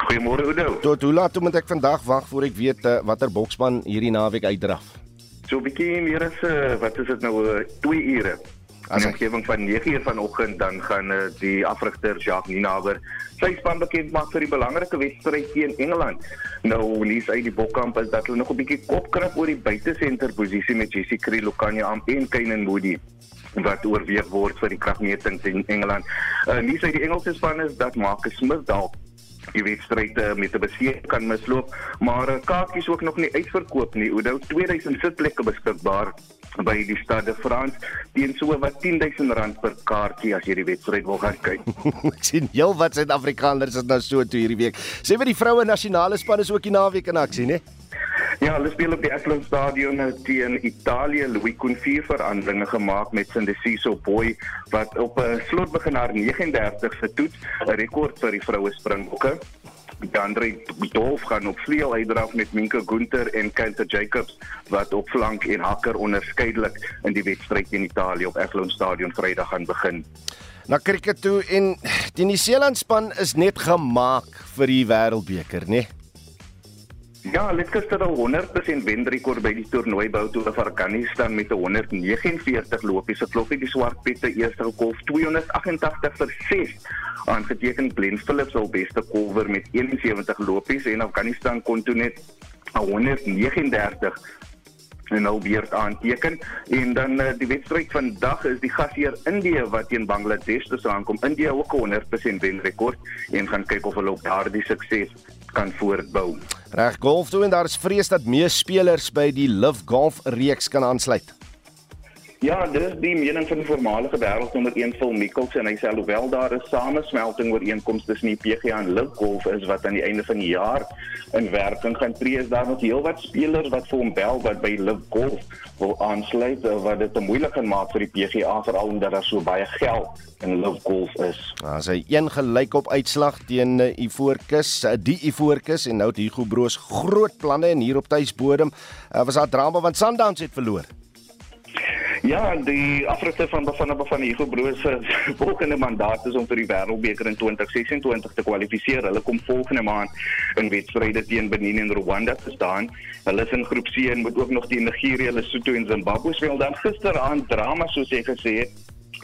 Goeiemôre 0.00 0.42
Oudo. 0.48 0.74
Tot 0.82 0.98
hoe 1.06 1.14
laat 1.14 1.38
moet 1.38 1.62
ek 1.62 1.70
vandag 1.70 2.02
wag 2.10 2.26
voor 2.32 2.42
ek 2.50 2.58
weet 2.58 2.82
uh, 2.90 2.98
watter 3.06 3.30
boksman 3.30 3.78
hierdie 3.86 4.10
naweek 4.10 4.50
uitdraf? 4.50 4.82
So 5.46 5.62
'n 5.62 5.70
bietjie 5.70 6.02
meer 6.02 6.26
as 6.26 6.34
uh, 6.42 6.74
wat 6.82 6.98
is 6.98 7.06
dit 7.06 7.22
nou 7.22 7.62
2 7.86 7.94
uh, 7.94 8.18
ure. 8.18 8.34
Aan 8.88 8.98
die 8.98 9.06
omgewing 9.06 9.44
van 9.46 9.64
9 9.64 9.92
uur 9.92 10.02
vanoggend 10.02 10.58
dan 10.58 10.82
gaan 10.82 11.10
uh, 11.10 11.18
die 11.38 11.66
afrigter 11.66 12.18
Jacques 12.18 12.54
Ninaber 12.54 13.00
sy 13.40 13.54
span 13.58 13.80
bekend 13.80 14.12
maak 14.12 14.28
vir 14.32 14.44
die 14.44 14.50
belangrike 14.52 14.98
wedstryd 15.00 15.48
teen 15.52 15.72
Engeland. 15.80 16.26
Nou 16.62 17.04
lees 17.06 17.30
uit 17.30 17.46
die 17.48 17.54
bokkamp 17.54 17.98
is 18.00 18.10
dat 18.12 18.26
hulle 18.26 18.42
nog 18.42 18.52
'n 18.52 18.60
bietjie 18.60 18.80
kopkrap 18.86 19.36
oor 19.36 19.46
die 19.46 19.56
buitesenter 19.56 20.32
posisie 20.36 20.76
met 20.76 20.92
Jessie 20.92 21.18
Kriel, 21.18 21.48
Lukanya 21.48 21.86
Am 21.88 22.02
en 22.06 22.28
Kainan 22.28 22.64
Moody 22.64 22.98
wat 23.54 23.84
oorweeg 23.86 24.28
word 24.28 24.58
vir 24.58 24.68
die 24.68 24.78
kragmetings 24.78 25.44
in 25.44 25.64
Engeland. 25.66 26.04
Uh 26.48 26.60
nie 26.60 26.78
sê 26.78 26.92
die 26.92 27.04
Engelse 27.06 27.34
span 27.34 27.60
is 27.60 27.76
dat 27.76 27.96
Marcus 27.96 28.36
Smith 28.36 28.66
dalk 28.66 28.94
die 29.52 29.62
wedstryd 29.62 30.18
uh, 30.18 30.34
met 30.34 30.54
'n 30.54 30.60
beseer 30.60 31.00
kan 31.06 31.26
misloop, 31.26 31.74
maar 32.00 32.40
kaartjies 32.44 32.88
ook 32.88 33.00
nog 33.00 33.16
nie 33.16 33.32
uitverkoop 33.32 33.94
nie. 33.94 34.10
Oudou 34.10 34.38
2000 34.48 35.00
sitplekke 35.00 35.42
beskikbaar 35.42 36.14
by 36.62 36.76
die 36.86 36.98
stad 37.02 37.26
de 37.26 37.34
France 37.34 37.74
teen 38.14 38.34
so 38.38 38.54
wat 38.62 38.80
10000 38.82 39.32
rand 39.34 39.60
per 39.60 39.74
kaartjie 39.84 40.34
as 40.36 40.46
jy 40.46 40.60
die 40.60 40.66
wedstryd 40.70 41.06
wil 41.08 41.18
gaan 41.18 41.38
kyk. 41.42 41.64
Ek 42.12 42.22
sien 42.22 42.50
heel 42.52 42.74
wat 42.78 42.94
Suid-Afrikaners 42.94 43.80
is 43.80 43.88
nou 43.88 44.00
so 44.00 44.24
toe 44.24 44.44
hierdie 44.44 44.60
week. 44.66 44.78
Sê 45.02 45.18
vir 45.18 45.32
die 45.32 45.38
vroue 45.38 45.64
nasionale 45.66 46.18
span 46.20 46.44
is 46.44 46.52
ook 46.54 46.62
die 46.62 46.74
naweek 46.74 47.10
in 47.10 47.18
aksie, 47.18 47.48
né? 47.50 47.62
Ja, 48.42 48.56
hulle 48.56 48.70
speel 48.70 48.92
op 48.94 49.02
die 49.02 49.12
Athlone 49.14 49.44
Stadion 49.46 49.98
nou 50.00 50.08
teen 50.26 50.58
Italië. 50.66 51.26
Louis 51.30 51.54
Koen 51.58 51.76
vier 51.80 52.02
veranderinge 52.06 52.66
gemaak 52.66 53.12
met 53.14 53.30
Sindisiso 53.30 53.94
Boy 54.06 54.34
wat 54.74 54.98
op 54.98 55.18
'n 55.22 55.40
slot 55.48 55.70
begin 55.72 55.94
haar 55.94 56.12
39 56.12 56.98
se 57.00 57.08
toets, 57.14 57.36
'n 57.66 57.78
rekord 57.78 58.18
vir 58.18 58.30
die 58.30 58.42
vroue 58.42 58.72
springbokke. 58.72 59.38
Dandre 59.98 60.56
Dolf 60.92 61.22
gaan 61.22 61.46
op 61.46 61.58
vleuel 61.58 61.94
uitdraf 61.94 62.34
met 62.34 62.52
Minka 62.52 62.82
Gunter 62.86 63.34
en 63.34 63.52
Kente 63.52 63.84
Jacobs 63.86 64.38
wat 64.68 64.94
op 64.94 65.08
flank 65.08 65.44
en 65.44 65.60
hakker 65.60 65.94
onderskeidelik 65.94 66.78
in 67.02 67.12
die 67.12 67.22
wedstryd 67.22 67.68
teen 67.68 67.84
Italië 67.84 68.26
op 68.26 68.36
Athlone 68.36 68.70
Stadion 68.70 69.12
Vrydag 69.14 69.48
gaan 69.48 69.64
begin. 69.64 70.04
Na 70.66 70.78
cricket 70.82 71.20
toe 71.20 71.44
en 71.44 71.74
die 72.14 72.24
Nieu-Seeland 72.24 72.78
span 72.78 73.12
is 73.20 73.34
net 73.34 73.58
gemaak 73.58 74.30
vir 74.56 74.66
die 74.66 74.86
Wêreldbeker, 74.88 75.68
né? 75.68 75.84
Nee? 75.84 76.03
Ja, 77.32 77.46
hulle 77.48 77.64
het 77.64 78.02
al 78.04 78.16
100% 78.18 78.84
wenrekord 78.84 79.40
by 79.46 79.54
die 79.56 79.64
toernooi 79.72 80.10
bou 80.12 80.26
toe 80.32 80.42
vir 80.44 80.66
Afghanistan 80.68 81.32
met 81.34 81.48
'n 81.50 81.56
149 81.56 82.82
lopies. 82.82 83.18
Se 83.18 83.26
klop 83.32 83.48
het 83.48 83.60
die 83.60 83.68
swart 83.68 84.02
pette 84.02 84.28
eerste 84.28 84.64
golf 84.76 85.00
288 85.08 86.16
vir 86.16 86.34
6 86.48 86.76
aangeteken 87.24 87.90
Glenn 87.94 88.18
Phillips 88.18 88.54
al 88.54 88.68
beste 88.68 89.02
kolwer 89.12 89.50
met 89.50 89.68
71 89.72 90.38
lopies 90.38 90.84
en 90.84 91.00
Afghanistan 91.00 91.62
kon 91.62 91.82
toe 91.82 91.94
net 91.94 92.20
139 92.72 94.20
en 95.08 95.22
nou 95.22 95.40
weer 95.42 95.66
aanteken 95.70 96.38
en 96.68 96.92
dan 96.92 97.20
uh, 97.20 97.32
die 97.38 97.46
wedstryd 97.46 97.92
vandag 97.92 98.44
is 98.44 98.60
die 98.60 98.70
gasheer 98.70 99.16
Indië 99.24 99.64
wat 99.72 99.88
teen 99.88 100.06
Bangladesh 100.06 100.66
te 100.66 100.78
staan 100.78 101.04
kom. 101.04 101.18
Indië 101.20 101.50
ook 101.50 101.72
'n 101.72 101.78
100% 101.78 102.40
wenrekord 102.40 102.98
en 103.30 103.48
gaan 103.48 103.64
kyk 103.64 103.86
of 103.86 103.94
hulle 103.94 104.10
op 104.10 104.22
daardie 104.22 104.64
sukses 104.64 105.08
kan 105.54 105.72
voortbou. 105.78 106.34
Reg 106.74 106.98
golf 107.00 107.30
toe 107.30 107.44
en 107.46 107.54
daar 107.54 107.70
is 107.70 107.78
vrees 107.78 108.10
dat 108.10 108.26
meer 108.26 108.50
spelers 108.50 109.08
by 109.14 109.30
die 109.34 109.48
Live 109.48 109.86
Golf 109.88 110.20
reeks 110.34 110.68
kan 110.68 110.84
aansluit. 110.84 111.30
Ja, 112.44 112.66
dis 112.68 112.92
die 113.00 113.14
mening 113.16 113.46
van 113.48 113.62
die 113.62 113.64
voormalige 113.64 114.18
wêreldnommer 114.20 114.74
1 114.76 114.90
Phil 114.98 115.14
Mickelson 115.16 115.64
hy 115.64 115.78
sê 115.80 115.88
alhoewel 115.88 116.26
daar 116.28 116.52
'n 116.52 116.60
samesmelting 116.68 117.52
ooreenkoms 117.54 118.04
tussen 118.04 118.28
die 118.28 118.36
PGA 118.36 118.80
en 118.82 118.90
Live 118.92 119.14
Golf 119.16 119.46
is 119.46 119.64
wat 119.64 119.86
aan 119.86 119.94
die 119.96 120.02
einde 120.04 120.24
van 120.24 120.42
die 120.42 120.50
jaar 120.50 120.84
in 121.32 121.48
werking 121.50 121.96
gaan 121.96 122.12
tree, 122.12 122.36
is 122.38 122.48
daar 122.48 122.66
nog 122.68 122.80
heelwat 122.80 123.20
spelers 123.20 123.68
wat 123.72 123.88
vir 123.88 123.98
hom 123.98 124.12
bel 124.12 124.40
wat 124.42 124.60
by 124.60 124.76
Live 124.78 125.00
Golf 125.08 125.40
wil 125.78 125.94
aansluit 126.04 126.66
wat 126.84 126.98
dit 126.98 127.20
moeilik 127.20 127.54
gaan 127.56 127.68
maak 127.68 127.90
vir 127.92 128.04
die 128.04 128.12
PGA 128.12 128.58
veral 128.62 128.92
omdat 128.92 129.16
daar 129.16 129.24
so 129.24 129.40
baie 129.40 129.64
geld 129.66 130.08
in 130.42 130.60
Live 130.60 130.80
Golf 130.84 131.14
is. 131.14 131.40
Nou, 131.62 131.76
as 131.76 131.86
hy 131.86 132.04
een 132.08 132.28
gelyk 132.30 132.74
op 132.74 132.90
uitslag 132.92 133.38
teen 133.46 133.80
uh, 133.80 133.88
Ivoorkus, 133.96 134.84
uh, 134.84 134.92
die 135.00 135.16
Ivoorkus 135.22 135.86
en 135.86 135.96
nou 135.96 136.10
het 136.12 136.20
Hugo 136.20 136.44
Broos 136.44 136.76
groot 136.76 137.36
planne 137.38 137.72
en 137.72 137.80
hier 137.80 137.96
op 137.96 138.08
tuisbodem 138.08 138.70
was 139.08 139.34
daar 139.34 139.48
drama 139.48 139.80
want 139.80 139.96
Sundowns 139.96 140.40
het 140.40 140.52
verloor. 140.52 140.84
Ja, 142.24 142.56
die 142.56 143.08
afrigter 143.08 143.48
van 143.48 143.68
van 143.74 144.20
die 144.20 144.30
Hugo 144.30 144.46
Broos 144.46 144.80
se 144.80 144.98
volgende 145.42 145.76
mandaat 145.76 146.24
is 146.26 146.34
om 146.34 146.46
vir 146.48 146.62
die 146.62 146.66
Wêreldbeker 146.70 147.28
in 147.28 147.36
2026 147.36 148.32
te 148.32 148.44
kwalifiseer. 148.46 149.04
Hulle 149.04 149.20
kom 149.20 149.40
volgende 149.44 149.82
maand 149.84 150.10
in 150.56 150.70
wedstryde 150.72 151.20
teen 151.28 151.50
Benin 151.52 151.82
en 151.82 151.92
Rwanda 151.92 152.34
te 152.34 152.54
staan. 152.56 152.88
Hulle 153.26 153.44
is 153.44 153.52
in 153.52 153.66
groep 153.68 153.92
C 153.92 154.08
en 154.08 154.24
moet 154.24 154.40
ook 154.40 154.56
nog 154.56 154.70
teen 154.72 154.88
Nigerië, 154.88 155.36
Lesotho 155.36 155.76
en 155.76 155.86
Zimbabwe 155.86 156.32
speel. 156.34 156.56
Dan 156.56 156.80
gisteraand 156.80 157.48
drama 157.48 157.86
soos 157.92 158.08
jy 158.08 158.22
gesê 158.24 158.56
het 158.62 158.72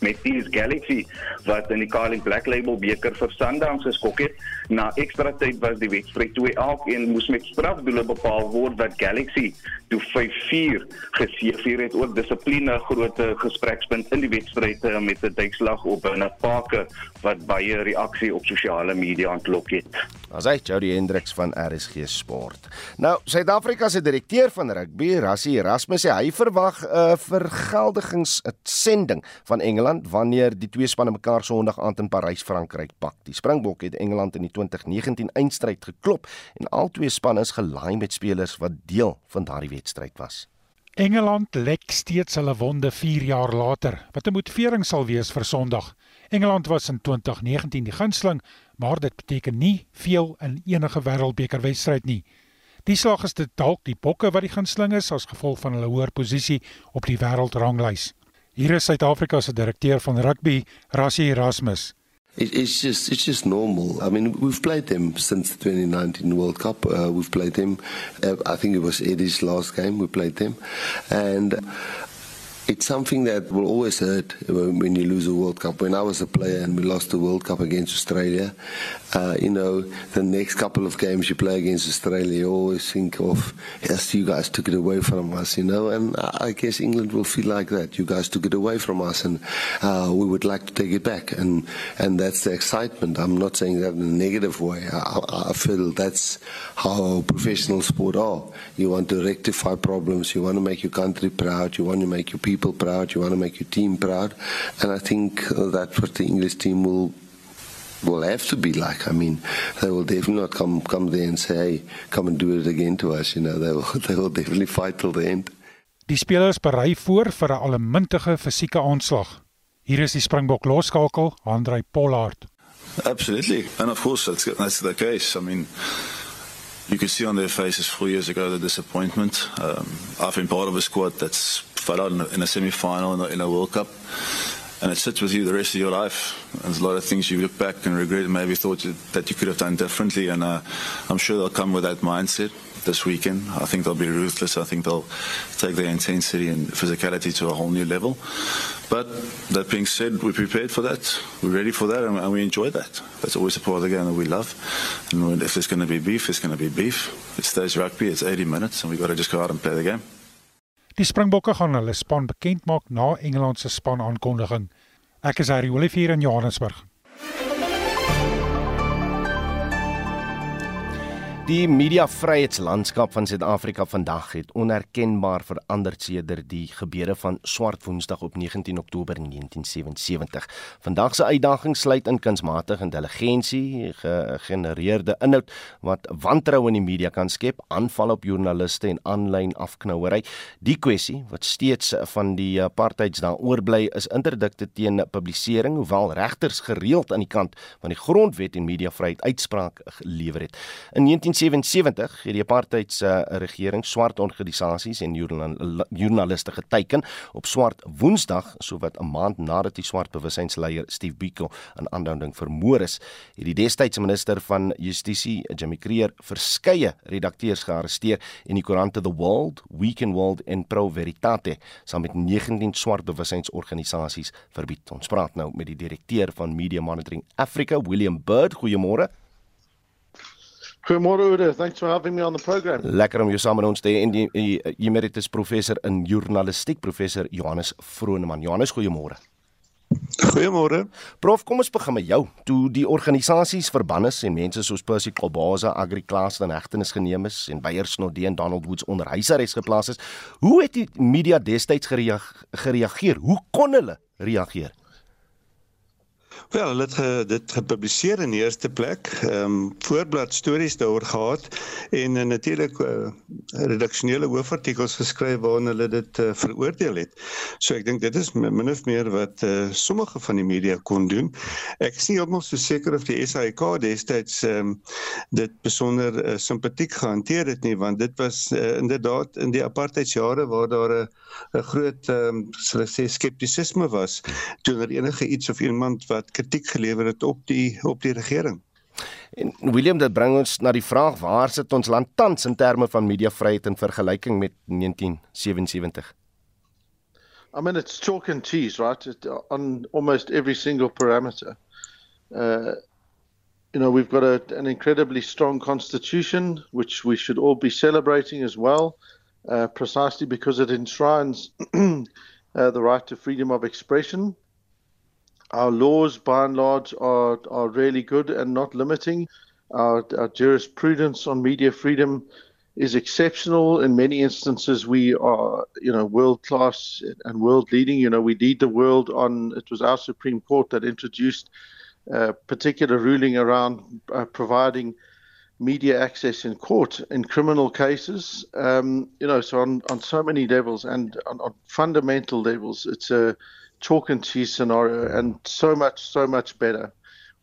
met 0.04 0.20
Tees 0.22 0.52
Galaxy 0.52 1.06
wat 1.48 1.72
in 1.72 1.80
die 1.80 1.88
Carling 1.88 2.22
Black 2.22 2.46
Label 2.46 2.76
beker 2.80 3.16
vir 3.16 3.32
Sundowns 3.38 3.88
geskok 3.88 4.26
het. 4.26 4.36
Na 4.70 4.86
ekstra 5.02 5.32
tyd 5.34 5.56
was 5.58 5.80
die 5.82 5.88
wedstryd 5.90 6.36
2-1 6.38 6.84
en 6.94 7.08
moes 7.10 7.26
met 7.32 7.46
strafdoele 7.50 8.04
bepaal 8.06 8.46
word 8.52 8.76
wat 8.78 8.94
Galaxy 9.02 9.48
toe 9.90 9.98
5-4 10.12 10.84
geseëvier 11.18 11.82
het. 11.88 11.96
Ook 11.98 12.14
dissipline 12.14 12.78
groot 12.86 13.18
gesprekspunt 13.42 14.14
in 14.14 14.22
die 14.22 14.30
wedstryd 14.30 14.84
eh, 14.86 15.00
met 15.02 15.18
'n 15.26 15.34
duikslag 15.34 15.84
op 15.84 16.06
'n 16.06 16.30
parke 16.40 16.86
wat 17.22 17.46
baie 17.46 17.82
reaksie 17.82 18.34
op 18.34 18.46
sosiale 18.46 18.94
media 18.94 19.32
ontlok 19.32 19.70
het. 19.70 19.86
As 20.30 20.44
hy 20.44 20.60
Jody 20.62 20.94
Hendricks 20.94 21.34
van 21.34 21.50
RSG 21.50 22.06
Sport. 22.06 22.68
Nou, 22.96 23.18
Suid-Afrika 23.24 23.88
se 23.88 24.02
direkteur 24.02 24.50
van 24.50 24.70
rugby, 24.70 25.18
Rassie 25.18 25.58
Erasmus, 25.58 26.02
hy 26.02 26.30
verwag 26.30 26.82
'n 26.82 26.86
uh, 26.94 27.16
vergeldigingssending 27.16 29.24
van 29.44 29.60
Engeland 29.60 30.10
wanneer 30.10 30.58
die 30.58 30.68
twee 30.68 30.86
spanne 30.86 31.10
mekaar 31.10 31.44
Sondag 31.44 31.80
aand 31.80 31.98
in 31.98 32.08
Parys, 32.08 32.42
Frankryk 32.42 32.90
pak. 32.98 33.14
Die 33.22 33.34
Springbok 33.34 33.82
het 33.82 33.96
Engeland 33.96 34.36
in 34.36 34.42
die 34.42 34.50
2019 34.68 35.30
eindstryd 35.32 35.84
geklop 35.84 36.26
en 36.54 36.68
al 36.68 36.90
twee 36.90 37.08
spanne 37.08 37.40
is 37.40 37.50
gelaai 37.56 37.96
met 37.96 38.12
spelers 38.12 38.56
wat 38.56 38.72
deel 38.84 39.18
van 39.26 39.44
daardie 39.44 39.68
wedstryd 39.68 40.18
was. 40.18 40.48
Engeland 40.94 41.54
lek 41.54 41.90
steeds 41.94 42.34
hulle 42.34 42.54
wonde 42.56 42.90
4 42.90 43.22
jaar 43.22 43.54
later, 43.54 44.06
wat 44.12 44.26
'n 44.26 44.32
motivering 44.32 44.84
sal 44.86 45.06
wees 45.06 45.30
vir 45.30 45.44
Sondag. 45.44 45.94
Engeland 46.28 46.66
was 46.66 46.88
in 46.88 47.00
2019 47.00 47.84
die 47.84 47.92
gunsteling, 47.92 48.42
maar 48.76 49.00
dit 49.00 49.16
beteken 49.16 49.58
nie 49.58 49.86
veel 49.92 50.36
in 50.40 50.62
enige 50.66 51.02
wêreldbekerwedstryd 51.02 52.04
nie. 52.04 52.24
Die 52.84 52.96
slag 52.96 53.24
is 53.24 53.34
dit 53.34 53.50
dalk 53.54 53.80
die 53.84 53.96
bokke 54.00 54.30
wat 54.30 54.42
die 54.42 54.52
gunsteling 54.52 54.92
is 54.92 55.12
as 55.12 55.28
gevolg 55.28 55.58
van 55.58 55.72
hulle 55.76 55.86
hoër 55.86 56.12
posisie 56.12 56.62
op 56.92 57.06
die 57.06 57.18
wêreldranglys. 57.18 58.12
Hier 58.54 58.70
is 58.70 58.84
Suid-Afrika 58.84 59.40
se 59.40 59.52
direkteur 59.52 60.00
van 60.00 60.18
rugby, 60.18 60.64
Rassie 60.88 61.28
Erasmus. 61.30 61.94
It, 62.36 62.54
it's 62.54 62.80
just 62.80 63.10
it's 63.10 63.24
just 63.24 63.44
normal. 63.46 64.02
I 64.02 64.08
mean, 64.08 64.32
we've 64.32 64.62
played 64.62 64.86
them 64.86 65.16
since 65.16 65.50
the 65.50 65.64
2019 65.64 66.36
World 66.36 66.58
Cup. 66.58 66.86
Uh, 66.86 67.10
we've 67.12 67.30
played 67.30 67.54
them. 67.54 67.78
Uh, 68.22 68.36
I 68.46 68.56
think 68.56 68.74
it 68.74 68.80
was 68.80 69.00
Eddie's 69.00 69.42
last 69.42 69.76
game. 69.76 69.98
We 69.98 70.06
played 70.06 70.36
them, 70.36 70.56
and 71.10 71.54
it's 72.68 72.86
something 72.86 73.24
that 73.24 73.50
will 73.50 73.66
always 73.66 73.98
hurt 73.98 74.34
when 74.48 74.94
you 74.94 75.04
lose 75.04 75.26
a 75.26 75.34
World 75.34 75.58
Cup. 75.58 75.80
When 75.80 75.94
I 75.94 76.02
was 76.02 76.20
a 76.20 76.26
player 76.26 76.62
and 76.62 76.76
we 76.76 76.84
lost 76.84 77.10
the 77.10 77.18
World 77.18 77.44
Cup 77.44 77.60
against 77.60 77.94
Australia, 77.94 78.54
uh, 79.12 79.36
you 79.40 79.50
know, 79.50 79.80
the 80.12 80.22
next 80.22 80.54
couple 80.54 80.86
of 80.86 80.96
games 80.96 81.28
you 81.28 81.34
play 81.34 81.58
against 81.58 81.88
Australia, 81.88 82.40
you 82.40 82.50
always 82.50 82.92
think 82.92 83.18
of, 83.20 83.52
yes, 83.82 84.14
you 84.14 84.24
guys 84.24 84.48
took 84.48 84.68
it 84.68 84.74
away 84.74 85.00
from 85.00 85.32
us, 85.34 85.58
you 85.58 85.64
know, 85.64 85.88
and 85.88 86.14
I 86.18 86.52
guess 86.52 86.80
England 86.80 87.12
will 87.12 87.24
feel 87.24 87.46
like 87.46 87.70
that. 87.70 87.98
You 87.98 88.04
guys 88.04 88.28
took 88.28 88.46
it 88.46 88.54
away 88.54 88.78
from 88.78 89.00
us 89.00 89.24
and 89.24 89.40
uh, 89.82 90.10
we 90.12 90.26
would 90.26 90.44
like 90.44 90.66
to 90.66 90.72
take 90.72 90.92
it 90.92 91.02
back. 91.02 91.32
And, 91.32 91.66
and 91.98 92.20
that's 92.20 92.44
the 92.44 92.52
excitement. 92.52 93.18
I'm 93.18 93.36
not 93.36 93.56
saying 93.56 93.80
that 93.80 93.94
in 93.94 94.02
a 94.02 94.04
negative 94.04 94.60
way. 94.60 94.86
I, 94.92 95.50
I 95.50 95.52
feel 95.54 95.90
that's 95.90 96.38
how 96.76 97.22
professional 97.26 97.82
sport 97.82 98.14
are. 98.14 98.44
You 98.76 98.90
want 98.90 99.08
to 99.08 99.24
rectify 99.24 99.74
problems, 99.74 100.34
you 100.36 100.42
want 100.42 100.54
to 100.56 100.60
make 100.60 100.84
your 100.84 100.92
country 100.92 101.30
proud, 101.30 101.78
you 101.78 101.84
want 101.84 102.00
to 102.02 102.06
make 102.06 102.32
your 102.32 102.38
people 102.38 102.59
proud, 102.60 103.14
you 103.14 103.20
want 103.20 103.32
to 103.32 103.36
make 103.36 103.60
your 103.60 103.68
team 103.70 103.96
proud. 103.96 104.34
And 104.82 104.92
I 104.92 104.98
think 104.98 105.48
that's 105.48 106.00
what 106.00 106.14
the 106.14 106.24
English 106.24 106.56
team 106.56 106.84
will 106.84 107.12
will 108.02 108.22
have 108.22 108.46
to 108.48 108.56
be 108.56 108.72
like. 108.72 109.08
I 109.08 109.12
mean, 109.12 109.42
they 109.80 109.90
will 109.90 110.04
definitely 110.04 110.40
not 110.40 110.50
come 110.50 110.80
come 110.82 111.10
there 111.10 111.28
and 111.28 111.38
say, 111.38 111.54
"Hey, 111.54 111.82
come 112.10 112.28
and 112.28 112.38
do 112.38 112.58
it 112.58 112.66
again 112.66 112.96
to 112.96 113.12
us." 113.12 113.34
You 113.34 113.42
know, 113.42 113.58
they 113.58 113.72
will 113.72 114.00
they 114.06 114.14
will 114.14 114.30
definitely 114.30 114.66
fight 114.66 114.98
till 114.98 115.12
the 115.12 115.28
end. 115.28 115.50
Die 116.06 116.16
spelers 116.16 116.58
berei 116.58 116.96
voor 116.96 117.32
vir 117.32 117.50
'n 117.50 117.60
allemintige 117.60 118.38
fisieke 118.38 118.80
aanslag. 118.80 119.42
Hier 119.82 119.98
is 119.98 120.12
die 120.12 120.20
Springbok 120.20 120.64
losskakel, 120.64 121.34
Andrei 121.44 121.82
Pollard. 121.90 122.46
Absolutely, 123.04 123.66
and 123.78 123.90
of 123.90 124.00
course 124.00 124.30
that's 124.30 124.44
that's 124.44 124.80
the 124.80 124.94
case. 124.94 125.38
I 125.38 125.42
mean, 125.42 125.66
you 126.90 126.98
could 126.98 127.10
see 127.10 127.24
on 127.24 127.36
their 127.36 127.48
faces 127.48 127.86
four 127.86 128.08
years 128.08 128.28
ago 128.28 128.50
the 128.50 128.58
disappointment. 128.58 129.48
Um, 129.60 129.86
I've 130.20 130.34
been 130.34 130.48
part 130.48 130.68
of 130.68 130.76
a 130.76 130.82
squad 130.82 131.12
that's 131.14 131.58
fell 131.58 132.00
out 132.00 132.12
in 132.12 132.20
a, 132.20 132.26
in 132.26 132.42
a 132.42 132.46
semi-final 132.46 133.14
in 133.14 133.20
a, 133.20 133.24
in 133.34 133.40
a 133.40 133.48
World 133.48 133.72
Cup, 133.72 133.88
and 134.82 134.90
it 134.90 134.96
sits 134.96 135.20
with 135.20 135.32
you 135.32 135.44
the 135.44 135.54
rest 135.54 135.74
of 135.74 135.80
your 135.80 135.92
life. 135.92 136.36
There's 136.62 136.80
a 136.80 136.84
lot 136.84 136.96
of 136.96 137.04
things 137.04 137.30
you 137.30 137.40
look 137.40 137.56
back 137.58 137.86
and 137.86 137.96
regret, 137.96 138.24
and 138.24 138.32
maybe 138.32 138.54
thought 138.56 138.84
that 139.12 139.30
you 139.30 139.36
could 139.36 139.48
have 139.48 139.58
done 139.58 139.76
differently. 139.76 140.28
And 140.28 140.42
uh, 140.42 140.60
I'm 141.08 141.18
sure 141.18 141.38
they'll 141.38 141.48
come 141.48 141.72
with 141.72 141.84
that 141.84 141.98
mindset 141.98 142.50
this 142.84 143.04
weekend. 143.04 143.42
I 143.50 143.66
think 143.66 143.84
they'll 143.84 143.94
be 143.94 144.08
ruthless. 144.08 144.56
I 144.56 144.64
think 144.64 144.84
they'll 144.84 145.04
take 145.58 145.76
their 145.76 145.86
intensity 145.86 146.48
and 146.48 146.68
physicality 146.68 147.34
to 147.36 147.48
a 147.48 147.54
whole 147.54 147.70
new 147.70 147.84
level. 147.84 148.16
But 148.88 149.06
that 149.50 149.70
being 149.70 149.86
said, 149.86 150.22
we're 150.22 150.32
prepared 150.32 150.70
for 150.70 150.82
that. 150.82 151.20
We're 151.42 151.56
ready 151.56 151.70
for 151.70 151.86
that, 151.88 152.04
and, 152.04 152.32
we 152.32 152.42
enjoy 152.42 152.70
that. 152.70 153.00
That's 153.20 153.36
always 153.36 153.56
a 153.56 153.60
part 153.60 153.76
of 153.76 153.82
the 153.82 153.88
game 153.88 154.04
that 154.04 154.12
we 154.12 154.24
love. 154.24 154.54
And 155.12 155.42
if 155.42 155.54
there's 155.54 155.66
going 155.66 155.80
to 155.80 155.86
be 155.86 155.98
beef, 155.98 156.28
it's 156.28 156.40
going 156.40 156.56
to 156.56 156.58
be 156.58 156.68
beef. 156.68 157.38
It 157.38 157.44
stays 157.44 157.76
rugby. 157.76 158.08
It's 158.08 158.22
80 158.22 158.44
minutes, 158.44 158.82
and 158.82 158.90
we've 158.90 159.00
got 159.00 159.08
to 159.08 159.14
just 159.14 159.30
go 159.30 159.40
out 159.42 159.50
and 159.50 159.62
play 159.62 159.74
the 159.74 159.84
game. 159.84 160.02
Die 160.96 161.06
Springbokke 161.06 161.54
gaan 161.54 161.74
hulle 161.78 161.94
span 161.94 162.26
bekend 162.26 162.66
maak 162.66 162.90
na 162.90 163.14
Engeland 163.22 163.58
se 163.58 163.68
span 163.68 164.02
aankondiging. 164.04 164.68
Ek 165.22 165.38
is 165.40 165.48
Harry 165.48 165.70
Olivier 165.70 166.12
in 166.12 166.20
Johannesburg. 166.20 166.74
Die 171.50 171.66
mediavryheidslandskap 171.66 173.10
van 173.10 173.26
Suid-Afrika 173.26 173.82
vandag 173.84 174.28
het 174.36 174.52
onherkenbaar 174.54 175.42
verander 175.42 175.96
sedert 175.98 176.46
die 176.46 176.68
gebeure 176.70 177.16
van 177.18 177.38
Swart 177.42 177.82
Woensdag 177.84 178.20
op 178.22 178.36
19 178.36 178.78
Oktober 178.78 179.14
1977. 179.14 180.46
Vandag 180.80 181.14
se 181.14 181.24
uitdaging 181.24 181.76
sluit 181.76 182.06
in 182.06 182.18
kunsmatige 182.18 182.84
intelligensie 182.86 183.90
gegenereerde 183.92 185.16
inhoud 185.18 185.50
wat 185.80 186.06
wantroue 186.22 186.70
in 186.70 186.78
die 186.78 186.84
media 186.84 187.10
kan 187.10 187.28
skep, 187.28 187.64
aanval 187.66 188.14
op 188.14 188.24
joernaliste 188.24 188.88
en 188.88 189.02
aanlyn 189.02 189.50
afknouery. 189.58 190.22
Die 190.60 190.78
kwessie 190.78 191.24
wat 191.34 191.44
steeds 191.44 191.94
van 192.14 192.36
die 192.38 192.62
apartheids 192.62 193.26
daaroor 193.26 193.62
bly 193.62 193.88
is 193.98 194.06
interdikte 194.06 194.70
teen 194.70 195.02
publisering, 195.10 195.82
hoewel 195.82 196.14
regters 196.14 196.62
gereeld 196.70 197.10
aan 197.12 197.26
die 197.26 197.32
kant 197.34 197.58
van 197.80 197.90
die 197.90 197.98
grondwet 197.98 198.54
en 198.54 198.70
mediavryheid 198.70 199.22
uitspraak 199.26 199.82
gelewer 199.98 200.46
het. 200.46 200.56
In 200.94 201.10
19 201.10 201.38
1977 201.40 202.22
het 202.24 202.36
die 202.36 202.42
apartheid 202.44 202.92
se 202.92 203.08
uh, 203.08 203.38
regering 203.40 203.84
swart 203.86 204.18
organisasies 204.20 205.00
en 205.00 205.14
joernaliste 205.16 206.52
geteken 206.52 207.04
op 207.32 207.46
swart 207.48 207.80
Woensdag 208.00 208.54
sowat 208.58 208.98
'n 209.00 209.10
maand 209.10 209.38
nadat 209.38 209.74
die 209.74 209.84
swart 209.84 210.10
bewussynsleier 210.10 210.84
Steve 210.86 211.14
Biko 211.16 211.48
in 211.78 211.92
aanhouding 211.92 212.36
vermoor 212.36 212.80
is 212.80 213.00
het 213.36 213.44
die 213.44 213.54
destydse 213.54 214.00
minister 214.00 214.40
van 214.40 214.74
justisie 214.76 215.42
Jimmy 215.54 215.76
Creer 215.76 216.12
verskeie 216.16 216.94
redakteurs 217.02 217.62
gearresteer 217.62 218.20
en 218.46 218.54
die 218.54 218.62
koerante 218.62 219.00
The 219.00 219.14
World, 219.14 219.62
Weekend 219.68 220.14
World 220.14 220.42
en 220.46 220.66
Pro 220.66 220.88
Veritate 220.88 221.56
saam 221.84 222.02
met 222.02 222.14
19 222.14 222.74
swart 222.74 223.04
bewussynsorganisasies 223.04 224.32
verbied. 224.50 224.90
Ons 224.90 225.06
praat 225.06 225.34
nou 225.34 225.50
met 225.54 225.66
die 225.66 225.76
direkteur 225.76 226.32
van 226.34 226.54
Media 226.54 226.80
Monitoring 226.80 227.24
Africa, 227.36 227.80
William 227.80 228.22
Bird. 228.24 228.54
Goeiemôre. 228.54 229.08
Goeiemôre 230.88 231.20
Oude, 231.28 231.54
thanks 231.54 231.78
for 231.78 231.88
having 231.88 232.14
me 232.14 232.22
on 232.24 232.32
the 232.32 232.42
program. 232.42 232.80
Lekker 232.82 233.20
om 233.20 233.28
jou 233.28 233.38
saam 233.38 233.58
met 233.60 233.66
ons 233.68 233.82
te 233.84 233.90
hê 233.92 234.00
en 234.00 234.12
die, 234.14 234.24
die 234.32 234.54
emeritus 234.80 235.28
professor 235.28 235.76
in 235.84 236.00
journalistiek 236.08 236.80
professor 236.80 237.28
Johannes 237.30 237.74
Vroneman. 237.98 238.40
Johannes, 238.40 238.72
goeiemôre. 238.72 239.18
Goeiemôre. 240.30 240.84
Prof, 241.20 241.44
kom 241.44 241.60
ons 241.60 241.70
begin 241.74 241.98
met 241.98 242.06
jou. 242.08 242.22
Toe 242.48 242.70
die 242.72 242.86
organisasies 242.88 243.68
verbann 243.74 244.08
is 244.08 244.22
en 244.24 244.36
mense 244.38 244.64
soos 244.64 244.84
Percy 244.86 245.12
Kobaza, 245.12 245.74
Agri 245.76 246.00
Klaas 246.00 246.40
in 246.40 246.54
hegtenis 246.54 246.94
geneem 246.96 247.28
is 247.28 247.42
en 247.52 247.60
Beyer 247.60 247.88
Snodde 247.90 248.24
en 248.30 248.38
Donald 248.38 248.64
Woods 248.64 248.86
onder 248.88 249.10
huisarrest 249.12 249.60
geplaas 249.60 249.92
is, 249.92 250.00
hoe 250.40 250.62
het 250.62 250.78
die 250.78 250.88
media 250.96 251.38
destyds 251.38 251.90
gereageer? 251.90 253.20
Hoe 253.20 253.40
kon 253.52 253.76
hulle 253.76 253.98
reageer? 254.16 254.72
Wel, 256.48 256.66
hulle 256.66 256.82
het 256.82 256.94
ge, 256.94 257.24
dit 257.26 257.52
gepubliseer 257.52 258.20
in 258.24 258.32
die 258.34 258.40
eerste 258.42 258.70
plek. 258.70 259.10
Ehm 259.22 259.44
um, 259.44 259.74
voorblad 259.78 260.34
stories 260.34 260.76
daaroor 260.76 261.04
gehad 261.04 261.48
en 261.90 262.16
uh, 262.16 262.22
natuurlik 262.22 262.78
uh, 262.78 263.10
redaksionele 263.46 264.26
hoofartikels 264.26 264.96
geskryf 264.96 265.38
waarin 265.44 265.66
hulle 265.66 265.88
dit 265.88 266.18
uh, 266.18 266.30
veroordeel 266.34 266.94
het. 266.94 267.12
So 267.58 267.74
ek 267.74 267.84
dink 267.86 268.00
dit 268.00 268.16
is 268.16 268.32
min 268.32 268.70
of 268.70 268.84
meer 268.88 269.10
wat 269.10 269.42
uh, 269.46 269.68
sommige 269.70 270.20
van 270.20 270.40
die 270.40 270.44
media 270.44 270.78
kon 270.82 271.08
doen. 271.08 271.30
Ek 271.78 271.96
is 271.96 272.08
nie 272.08 272.16
heeltemal 272.18 272.42
so 272.42 272.56
seker 272.56 272.94
of 272.96 273.04
die 273.08 273.20
SAIK 273.26 273.62
destyds 273.84 274.42
ehm 274.42 274.74
um, 274.74 274.76
dit 275.36 275.52
besonder 275.62 276.16
uh, 276.24 276.36
simpatiek 276.38 276.92
gehanteer 276.92 277.46
het 277.46 277.62
nie 277.64 277.76
want 277.78 277.98
dit 277.98 278.16
was 278.18 278.48
uh, 278.52 278.76
inderdaad 278.78 279.36
in 279.36 279.52
die 279.54 279.64
apartheidsjare 279.64 280.46
waar 280.50 280.68
daar 280.68 280.96
'n 280.96 281.08
uh, 281.58 281.62
groot 281.72 282.08
ehm 282.08 282.42
um, 282.42 282.46
sal 282.58 282.82
ek 282.86 282.92
sê 282.96 283.06
skeptisisme 283.08 283.88
was 283.88 284.20
teenoor 284.62 284.90
enige 284.90 285.26
iets 285.26 285.50
of 285.50 285.60
iemand 285.60 286.06
wat 286.10 286.29
kritiek 286.30 286.66
gelewer 286.66 287.06
het 287.06 287.22
op 287.22 287.46
die 287.46 287.78
op 287.82 288.02
die 288.02 288.12
regering. 288.12 288.60
En 289.30 289.52
William 289.72 289.98
dit 289.98 290.12
bring 290.12 290.36
ons 290.36 290.56
na 290.58 290.72
die 290.72 290.84
vraag 290.84 291.20
waar 291.22 291.52
sit 291.52 291.72
ons 291.72 291.88
land 291.88 292.08
tans 292.14 292.44
in 292.48 292.56
terme 292.58 292.88
van 292.88 293.06
mediavryheid 293.06 293.66
in 293.66 293.76
vergelyking 293.76 294.38
met 294.38 294.52
1977? 294.66 296.14
I 297.54 297.60
mean 297.60 297.76
it's 297.76 297.98
chalk 297.98 298.28
and 298.28 298.46
cheese 298.46 298.78
right 298.78 299.06
it, 299.06 299.26
on 299.50 299.86
almost 299.92 300.30
every 300.30 300.54
single 300.54 300.90
parameter. 300.90 301.56
Uh 302.30 302.74
you 303.72 303.78
know 303.78 303.90
we've 303.90 304.10
got 304.10 304.24
a, 304.24 304.42
an 304.58 304.66
incredibly 304.66 305.20
strong 305.20 305.60
constitution 305.60 306.64
which 306.72 307.04
we 307.04 307.16
should 307.16 307.38
all 307.38 307.54
be 307.54 307.70
celebrating 307.70 308.42
as 308.42 308.56
well 308.56 308.96
uh 309.48 309.68
precisely 309.68 310.26
because 310.26 310.58
it 310.58 310.70
enshrines 310.70 311.50
uh, 311.74 312.70
the 312.70 312.82
right 312.82 313.06
to 313.06 313.16
freedom 313.16 313.50
of 313.50 313.62
expression 313.62 314.34
our 315.52 315.70
laws, 315.70 316.18
by 316.18 316.44
and 316.44 316.56
large, 316.56 316.94
are 317.00 317.38
are 317.50 317.68
really 317.68 318.02
good 318.02 318.30
and 318.30 318.54
not 318.54 318.74
limiting. 318.74 319.28
Our, 319.72 320.04
our 320.18 320.28
jurisprudence 320.28 321.26
on 321.26 321.42
media 321.42 321.70
freedom 321.72 322.24
is 322.76 322.94
exceptional. 322.94 323.80
In 323.80 323.94
many 323.96 324.22
instances, 324.22 324.86
we 324.86 325.14
are, 325.14 325.64
you 325.80 325.92
know, 325.92 326.04
world 326.04 326.42
class 326.42 327.02
and 327.24 327.40
world 327.40 327.70
leading. 327.72 327.98
You 327.98 328.10
know, 328.10 328.20
we 328.20 328.34
lead 328.36 328.60
the 328.60 328.68
world 328.68 329.10
on. 329.10 329.52
It 329.56 329.70
was 329.70 329.82
our 329.82 329.98
Supreme 329.98 330.40
Court 330.40 330.70
that 330.70 330.84
introduced 330.84 331.50
a 332.12 332.32
particular 332.32 332.98
ruling 332.98 333.36
around 333.36 334.00
uh, 334.12 334.24
providing 334.24 334.94
media 335.58 336.00
access 336.00 336.44
in 336.44 336.54
court 336.54 337.00
in 337.10 337.22
criminal 337.22 337.70
cases. 337.70 338.44
Um, 338.54 339.08
you 339.20 339.26
know, 339.26 339.40
so 339.40 339.60
on 339.60 339.82
on 339.90 340.00
so 340.00 340.22
many 340.22 340.46
levels 340.46 340.84
and 340.84 341.16
on, 341.26 341.40
on 341.40 341.54
fundamental 341.66 342.40
levels, 342.40 342.86
it's 342.86 343.10
a 343.10 343.36
chalk 343.80 344.10
and 344.10 344.22
cheese 344.22 344.54
scenario 344.54 345.16
and 345.16 345.38
so 345.44 345.74
much, 345.74 346.00
so 346.02 346.26
much 346.26 346.58
better. 346.58 346.92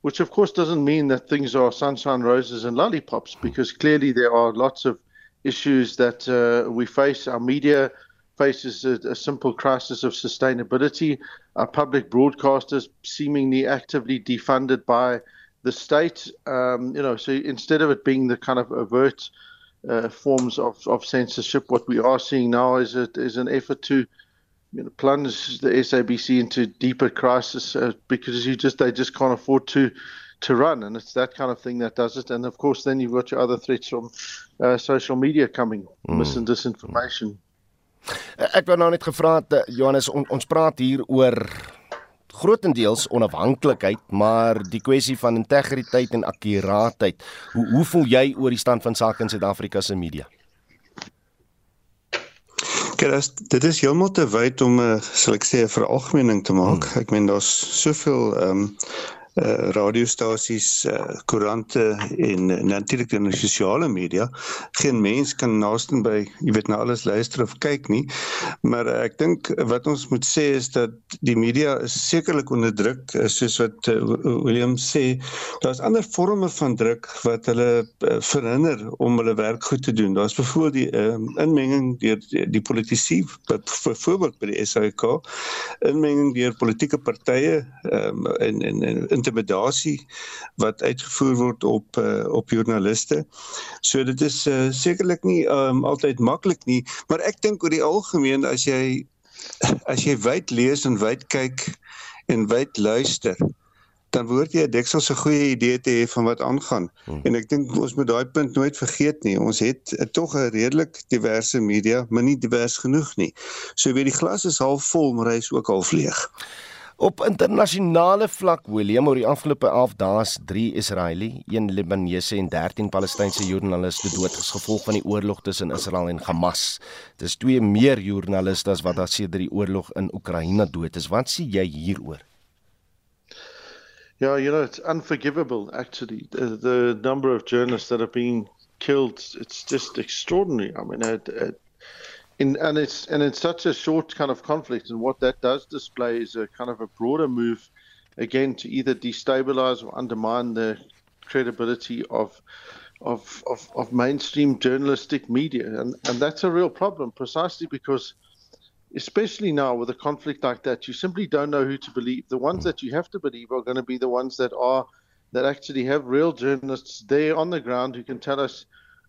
Which, 0.01 0.19
of 0.19 0.29
course, 0.29 0.51
doesn't 0.51 0.83
mean 0.83 1.07
that 1.09 1.27
things 1.27 1.55
are 1.55 1.71
sunshine, 1.71 2.21
roses, 2.21 2.65
and 2.65 2.77
lollipops, 2.77 3.35
because 3.41 3.71
clearly 3.71 4.11
there 4.11 4.31
are 4.31 4.53
lots 4.53 4.85
of 4.85 4.99
issues 5.43 5.95
that 5.97 6.29
uh, 6.29 6.69
we 6.71 6.85
face. 6.85 7.27
Our 7.27 7.39
media 7.39 7.91
faces 8.37 8.85
a, 8.85 8.93
a, 9.09 9.15
simple 9.15 9.53
crisis 9.53 10.03
of 10.03 10.13
sustainability. 10.13 11.17
Our 11.55 11.67
public 11.67 12.11
broadcasters 12.11 12.87
seemingly 13.03 13.65
actively 13.65 14.19
defunded 14.19 14.85
by 14.85 15.21
the 15.63 15.71
state. 15.71 16.31
Um, 16.45 16.95
you 16.95 17.01
know, 17.01 17.17
so 17.17 17.31
instead 17.31 17.81
of 17.81 17.89
it 17.89 18.05
being 18.05 18.27
the 18.27 18.37
kind 18.37 18.59
of 18.59 18.71
overt 18.71 19.29
uh, 19.89 20.09
forms 20.09 20.59
of, 20.59 20.77
of 20.87 21.03
censorship, 21.03 21.65
what 21.69 21.87
we 21.87 21.97
are 21.97 22.19
seeing 22.19 22.51
now 22.51 22.75
is, 22.75 22.95
a, 22.95 23.09
is 23.15 23.37
an 23.37 23.49
effort 23.49 23.81
to 23.83 24.05
you 24.73 24.83
know, 24.83 24.89
plunge 24.97 25.59
the 25.59 25.69
SABC 25.69 26.39
into 26.39 26.67
deeper 26.67 27.09
crisis 27.09 27.75
uh, 27.75 27.93
because 28.07 28.45
you 28.45 28.55
just 28.55 28.77
they 28.77 28.91
just 28.91 29.15
can't 29.15 29.33
afford 29.33 29.67
to 29.67 29.91
to 30.39 30.55
run, 30.55 30.83
and 30.83 30.95
it's 30.95 31.13
that 31.13 31.33
kind 31.33 31.49
of 31.49 31.59
thing 31.59 31.79
that 31.79 31.95
does 31.95 32.15
it. 32.15 32.29
And 32.29 32.45
of 32.45 32.57
course, 32.57 32.83
then 32.83 32.99
you've 32.99 33.11
got 33.11 33.31
your 33.31 33.39
other 33.39 33.57
threats 33.57 33.87
from 33.87 34.11
uh, 34.59 34.77
social 34.77 35.15
media 35.15 35.47
coming, 35.47 35.87
mm. 36.07 36.17
mis 36.17 36.35
and 36.35 36.47
disinformation. 36.47 37.37
Ek 38.37 38.67
wou 38.69 38.77
nou 38.79 38.91
net 38.93 39.03
gevra 39.03 39.39
het 39.41 39.55
eh, 39.57 39.65
Johannes 39.79 40.07
on, 40.07 40.23
ons 40.31 40.45
praat 40.47 40.79
hier 40.79 41.01
oor 41.09 41.35
grootendeels 42.37 43.07
onafhanklikheid, 43.09 43.99
maar 44.13 44.61
die 44.61 44.81
kwessie 44.83 45.17
van 45.17 45.39
integriteit 45.41 46.13
en 46.13 46.23
akkuraatheid. 46.27 47.23
Hoe 47.55 47.65
hoe 47.73 47.85
voel 47.91 48.05
jy 48.13 48.25
oor 48.37 48.53
die 48.53 48.61
stand 48.61 48.85
van 48.85 48.95
sake 48.95 49.25
in 49.25 49.33
Suid-Afrika 49.33 49.81
se 49.81 49.97
media? 49.97 50.27
Kyk, 52.97 53.11
as, 53.13 53.27
dit 53.53 53.63
is 53.63 53.79
heeltemal 53.83 54.09
te 54.11 54.23
wyd 54.33 54.61
om 54.65 54.79
'n 54.81 54.95
uh, 54.95 55.01
sal 55.21 55.35
ek 55.37 55.45
sê 55.45 55.59
'n 55.61 55.69
veralgemening 55.69 56.39
te 56.43 56.53
maak. 56.57 56.87
Hmm. 56.89 57.01
Ek 57.01 57.11
meen 57.13 57.27
daar's 57.29 57.49
soveel 57.81 58.23
ehm 58.41 58.49
um, 58.49 58.63
uh 59.37 59.69
radiostasies, 59.75 60.85
uh 60.89 61.17
koerante 61.29 61.83
en 62.17 62.49
uh, 62.49 62.61
natuurlik 62.65 63.13
in 63.17 63.29
die 63.29 63.37
sosiale 63.37 63.87
media. 63.87 64.27
Geen 64.81 65.01
mens 65.01 65.33
kan 65.35 65.59
naaste 65.61 66.01
by, 66.05 66.23
jy 66.41 66.55
weet, 66.55 66.69
na 66.71 66.81
alles 66.83 67.05
luister 67.05 67.43
of 67.45 67.55
kyk 67.63 67.89
nie. 67.93 68.03
Maar 68.67 68.89
uh, 68.89 68.97
ek 69.05 69.17
dink 69.21 69.51
wat 69.69 69.87
ons 69.87 70.07
moet 70.11 70.25
sê 70.25 70.49
is 70.57 70.71
dat 70.73 70.95
die 71.25 71.37
media 71.37 71.77
is 71.85 71.95
sekerlik 72.09 72.51
onder 72.53 72.73
druk, 72.75 73.03
uh, 73.15 73.27
soos 73.31 73.59
wat 73.61 73.91
uh, 73.91 73.99
William 74.45 74.77
sê. 74.81 75.17
Daar's 75.65 75.81
ander 75.83 76.05
forme 76.05 76.49
van 76.57 76.77
druk 76.79 77.09
wat 77.23 77.49
hulle 77.51 77.69
uh, 77.83 78.17
verhinder 78.21 78.83
om 79.03 79.19
hulle 79.21 79.35
werk 79.37 79.63
goed 79.63 79.83
te 79.85 79.93
doen. 79.93 80.15
Daar's 80.17 80.37
byvoorbeeld 80.37 80.77
die 80.77 80.89
uh, 80.97 81.17
inmenging 81.43 81.93
deur 82.01 82.19
die, 82.29 82.45
die 82.49 82.61
politici, 82.61 83.21
byvoorbeeld 83.47 84.37
by 84.41 84.51
die 84.51 84.65
SAK, 84.65 85.05
inmenging 85.87 86.33
deur 86.35 86.55
politieke 86.57 86.97
partye 86.97 87.61
um, 87.91 88.25
en 88.41 88.61
en 88.65 88.83
en 88.83 89.23
intimidasie 89.27 90.07
wat 90.55 90.81
uitgevoer 90.81 91.35
word 91.35 91.63
op 91.63 91.97
uh, 91.97 92.25
op 92.31 92.49
joernaliste. 92.49 93.25
So 93.81 94.03
dit 94.03 94.21
is 94.21 94.47
uh, 94.47 94.69
sekerlik 94.71 95.23
nie 95.23 95.45
um, 95.51 95.85
altyd 95.85 96.19
maklik 96.19 96.63
nie, 96.65 96.83
maar 97.07 97.23
ek 97.27 97.41
dink 97.41 97.63
oor 97.63 97.73
die 97.73 97.83
algemeen 97.83 98.45
as 98.45 98.67
jy 98.67 99.05
as 99.85 100.03
jy 100.07 100.17
wyd 100.17 100.51
lees 100.51 100.85
en 100.85 100.97
wyd 100.97 101.27
kyk 101.33 101.67
en 102.31 102.47
wyd 102.51 102.77
luister, 102.77 103.37
dan 104.15 104.25
word 104.27 104.55
jy 104.55 104.65
'n 104.65 104.71
deksel 104.71 105.01
se 105.03 105.15
goeie 105.15 105.51
idee 105.53 105.79
te 105.79 105.91
hê 105.91 106.07
van 106.09 106.25
wat 106.25 106.41
aangaan. 106.41 106.89
Hmm. 107.05 107.21
En 107.23 107.35
ek 107.35 107.49
dink 107.49 107.75
ons 107.75 107.93
moet 107.95 108.07
daai 108.07 108.25
punt 108.25 108.55
nooit 108.55 108.77
vergeet 108.77 109.23
nie. 109.23 109.37
Ons 109.39 109.59
het 109.59 109.93
uh, 109.93 110.07
tog 110.11 110.33
'n 110.35 110.49
redelik 110.55 111.03
diverse 111.13 111.59
media, 111.59 112.05
maar 112.09 112.23
nie 112.23 112.37
divers 112.37 112.77
genoeg 112.77 113.15
nie. 113.15 113.33
So 113.75 113.93
weet 113.93 114.09
die 114.09 114.19
glas 114.19 114.45
is 114.45 114.63
half 114.63 114.83
vol, 114.89 115.13
maar 115.13 115.31
hy 115.31 115.37
is 115.43 115.51
ook 115.51 115.67
half 115.67 115.91
leeg. 115.91 116.17
Op 116.97 117.21
internasionale 117.21 118.25
vlak, 118.27 118.63
William, 118.73 119.05
oor 119.05 119.19
die 119.19 119.27
afgelope 119.29 119.69
11 119.69 119.91
dae 119.99 120.21
is 120.23 120.31
3 120.49 120.61
Israeliese, 120.81 121.43
1 121.53 121.67
Libanese 121.77 122.39
en 122.41 122.47
13 122.49 122.87
Palestynse 122.89 123.45
joernaliste 123.45 124.09
dood 124.15 124.33
as 124.33 124.47
gevolg 124.55 124.87
van 124.87 124.97
die 124.97 125.03
oorlog 125.05 125.43
tussen 125.45 125.69
Israel 125.77 126.09
en 126.09 126.23
Hamas. 126.25 126.63
Dis 127.21 127.37
twee 127.37 127.61
meer 127.61 128.01
joernaliste 128.01 128.73
as 128.73 128.81
wat 128.81 128.97
daar 128.97 129.13
sedert 129.13 129.43
die 129.45 129.51
oorlog 129.53 129.91
in 130.01 130.09
Oekraïne 130.17 130.65
dood 130.73 130.97
is. 130.97 131.05
Wat 131.13 131.29
sê 131.29 131.45
jy 131.45 131.67
hieroor? 131.69 132.25
Yeah, 134.17 134.41
you 134.41 134.49
know, 134.49 134.63
it's 134.65 134.81
unforgivable, 134.81 135.69
actually. 135.77 136.25
The, 136.31 136.57
the 136.57 136.99
number 137.03 137.35
of 137.35 137.45
journalists 137.45 137.89
that 137.89 138.01
are 138.01 138.09
being 138.09 138.49
killed, 138.79 139.21
it's 139.39 139.63
just 139.63 139.99
extraordinary. 139.99 140.73
I 140.73 140.81
mean, 140.81 141.05
it, 141.05 141.29
it, 141.29 141.61
in, 142.39 142.57
and 142.57 142.77
it's 142.77 143.07
and 143.07 143.23
it's 143.23 143.39
such 143.41 143.65
a 143.65 143.73
short 143.73 144.13
kind 144.15 144.31
of 144.31 144.43
conflict, 144.43 144.89
and 144.89 144.99
what 144.99 145.19
that 145.21 145.41
does 145.41 145.65
display 145.65 146.17
is 146.17 146.35
a 146.35 146.47
kind 146.47 146.69
of 146.69 146.81
a 146.81 146.87
broader 146.87 147.27
move, 147.27 147.69
again, 148.17 148.55
to 148.55 148.69
either 148.69 148.93
destabilize 148.95 149.83
or 149.83 149.97
undermine 149.97 150.53
the 150.53 150.77
credibility 151.25 152.03
of 152.09 152.39
of 153.01 153.43
of, 153.47 153.69
of 153.75 153.93
mainstream 153.93 154.59
journalistic 154.59 155.29
media, 155.29 155.65
and 155.81 155.95
and 156.07 156.19
that's 156.19 156.43
a 156.43 156.51
real 156.51 156.69
problem, 156.69 157.11
precisely 157.11 157.67
because 157.71 158.13
especially 158.95 159.51
now 159.51 159.75
with 159.75 159.89
a 159.89 159.93
conflict 159.95 160.43
like 160.43 160.63
that, 160.63 160.87
you 160.87 160.93
simply 160.93 161.27
don't 161.27 161.49
know 161.49 161.65
who 161.65 161.77
to 161.77 161.91
believe. 161.91 162.23
The 162.29 162.37
ones 162.37 162.63
that 162.63 162.81
you 162.81 162.93
have 162.95 163.09
to 163.11 163.19
believe 163.19 163.51
are 163.51 163.61
going 163.61 163.75
to 163.75 163.83
be 163.83 163.97
the 163.97 164.09
ones 164.09 164.37
that 164.37 164.53
are 164.57 164.85
that 165.33 165.45
actually 165.45 165.83
have 165.85 166.05
real 166.05 166.31
journalists 166.31 167.03
there 167.07 167.35
on 167.35 167.49
the 167.49 167.59
ground 167.59 167.95
who 167.95 168.03
can 168.03 168.19
tell 168.19 168.39
us 168.39 168.65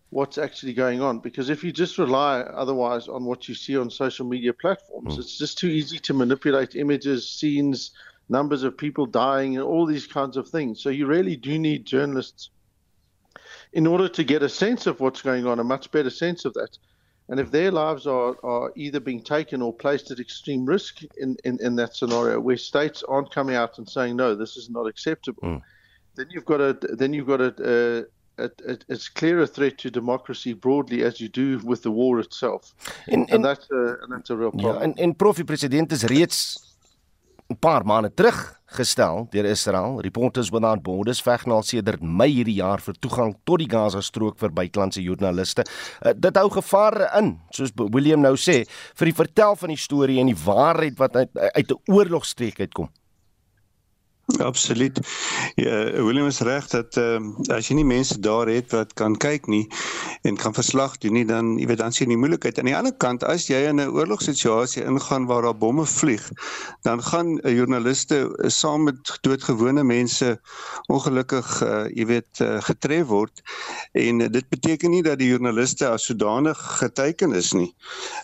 what's 0.09 0.37
actually 0.37 0.73
going 0.73 1.01
on. 1.01 1.19
Because 1.19 1.49
if 1.49 1.63
you 1.63 1.71
just 1.71 1.97
rely 1.97 2.39
otherwise 2.41 3.07
on 3.07 3.25
what 3.25 3.47
you 3.47 3.55
see 3.55 3.77
on 3.77 3.89
social 3.89 4.25
media 4.25 4.53
platforms, 4.53 5.15
mm. 5.15 5.19
it's 5.19 5.37
just 5.37 5.57
too 5.57 5.67
easy 5.67 5.99
to 5.99 6.13
manipulate 6.13 6.75
images, 6.75 7.29
scenes, 7.29 7.91
numbers 8.27 8.63
of 8.63 8.77
people 8.77 9.05
dying, 9.05 9.55
and 9.55 9.63
all 9.63 9.85
these 9.85 10.07
kinds 10.07 10.37
of 10.37 10.47
things. 10.47 10.81
So 10.81 10.89
you 10.89 11.05
really 11.05 11.35
do 11.35 11.59
need 11.59 11.85
journalists 11.85 12.49
in 13.73 13.85
order 13.85 14.09
to 14.09 14.23
get 14.23 14.41
a 14.41 14.49
sense 14.49 14.87
of 14.87 14.99
what's 14.99 15.21
going 15.21 15.45
on, 15.45 15.59
a 15.59 15.63
much 15.63 15.91
better 15.91 16.09
sense 16.09 16.45
of 16.45 16.53
that. 16.53 16.77
And 17.27 17.39
if 17.39 17.51
their 17.51 17.69
lives 17.69 18.07
are, 18.07 18.35
are 18.43 18.71
either 18.75 18.99
being 18.99 19.21
taken 19.21 19.61
or 19.61 19.71
placed 19.71 20.09
at 20.09 20.19
extreme 20.19 20.65
risk 20.65 21.01
in, 21.17 21.37
in, 21.43 21.59
in 21.61 21.75
that 21.75 21.95
scenario, 21.95 22.39
where 22.39 22.57
states 22.57 23.03
aren't 23.07 23.31
coming 23.31 23.55
out 23.55 23.77
and 23.77 23.87
saying 23.87 24.15
no, 24.15 24.33
this 24.33 24.57
is 24.57 24.71
not 24.71 24.87
acceptable, 24.87 25.43
mm. 25.43 25.61
then 26.15 26.25
you've 26.31 26.45
got 26.45 26.59
a 26.59 26.73
then 26.73 27.13
you've 27.13 27.27
got 27.27 27.39
a, 27.39 28.07
a, 28.39 28.49
a, 28.71 28.77
as 28.89 29.09
clear 29.11 29.41
a 29.41 29.47
threat 29.47 29.77
to 29.77 29.89
democracy 29.89 30.53
broadly 30.53 31.03
as 31.03 31.19
you 31.19 31.29
do 31.29 31.59
with 31.63 31.81
the 31.81 31.91
war 31.91 32.19
itself, 32.19 32.73
en, 33.07 33.25
en, 33.27 33.35
and 33.35 33.45
that's 33.45 33.67
a 33.71 33.97
and 34.01 34.11
that's 34.11 34.29
a 34.29 34.35
real 34.35 34.51
problem. 34.51 34.75
Ja, 34.75 34.81
en 34.81 34.93
en 34.95 35.15
profi 35.15 35.43
president 35.43 35.91
is 35.91 36.03
reeds 36.03 36.69
'n 37.49 37.57
paar 37.59 37.85
maande 37.85 38.13
terug 38.13 38.59
gestel 38.65 39.27
deur 39.29 39.45
Israel. 39.45 40.01
Reporters 40.01 40.49
Without 40.49 40.83
Borders 40.83 41.21
veg 41.25 41.45
nou 41.49 41.61
sedert 41.65 42.01
Mei 42.01 42.29
hierdie 42.29 42.59
jaar 42.59 42.81
vir 42.85 42.93
toegang 43.01 43.33
tot 43.43 43.63
die 43.63 43.69
Gaza-strook 43.69 44.37
vir 44.37 44.53
buitelandse 44.53 45.01
joernaliste. 45.01 45.65
Uh, 46.05 46.13
dit 46.13 46.37
hou 46.37 46.49
gevare 46.53 47.09
in, 47.17 47.39
soos 47.49 47.73
William 47.75 48.21
nou 48.21 48.35
sê, 48.37 48.61
vir 49.01 49.09
die 49.09 49.17
vertel 49.17 49.57
van 49.63 49.73
die 49.73 49.81
storie 49.81 50.19
en 50.21 50.29
die 50.29 50.37
waarheid 50.45 51.01
wat 51.01 51.15
uit 51.15 51.37
uit 51.37 51.71
'n 51.71 51.81
oorlogstreek 51.89 52.59
uitkom. 52.59 52.89
Absoluut. 54.37 54.99
Ja, 55.55 56.03
Willem 56.03 56.27
is 56.27 56.39
reg 56.39 56.67
dat 56.67 56.97
ehm 56.97 57.15
um, 57.15 57.35
as 57.49 57.67
jy 57.67 57.79
nie 57.79 57.85
mense 57.87 58.19
daar 58.21 58.47
het 58.47 58.71
wat 58.71 58.93
kan 58.93 59.15
kyk 59.17 59.47
nie 59.49 59.65
en 60.21 60.37
kan 60.37 60.53
verslag 60.53 60.97
doen 61.01 61.15
nie, 61.17 61.25
dan 61.25 61.55
jy 61.57 61.65
weet 61.65 61.81
dan 61.81 61.91
sien 61.91 62.05
jy 62.07 62.13
die 62.13 62.19
moeilikheid. 62.21 62.59
Aan 62.59 62.69
die 62.69 62.75
ander 62.77 62.93
kant, 62.93 63.23
as 63.23 63.47
jy 63.49 63.63
in 63.65 63.81
'n 63.81 63.89
oorlogssituasie 63.89 64.83
ingaan 64.85 65.25
waar 65.25 65.41
daar 65.41 65.57
bomme 65.57 65.85
vlieg, 65.85 66.29
dan 66.85 67.01
gaan 67.03 67.39
uh, 67.41 67.55
joernaliste 67.55 68.19
uh, 68.29 68.49
saam 68.49 68.83
met 68.83 69.17
doodgewone 69.21 69.83
mense 69.83 70.37
ongelukkig 70.87 71.61
uh, 71.63 71.85
jy 71.89 72.05
weet 72.05 72.39
uh, 72.41 72.61
getref 72.61 73.07
word 73.09 73.41
en 73.91 74.19
uh, 74.19 74.29
dit 74.29 74.49
beteken 74.49 74.91
nie 74.91 75.03
dat 75.03 75.17
die 75.19 75.31
joernaliste 75.31 75.87
as 75.87 76.05
sodanig 76.05 76.59
geteken 76.77 77.33
is 77.33 77.51
nie. 77.53 77.73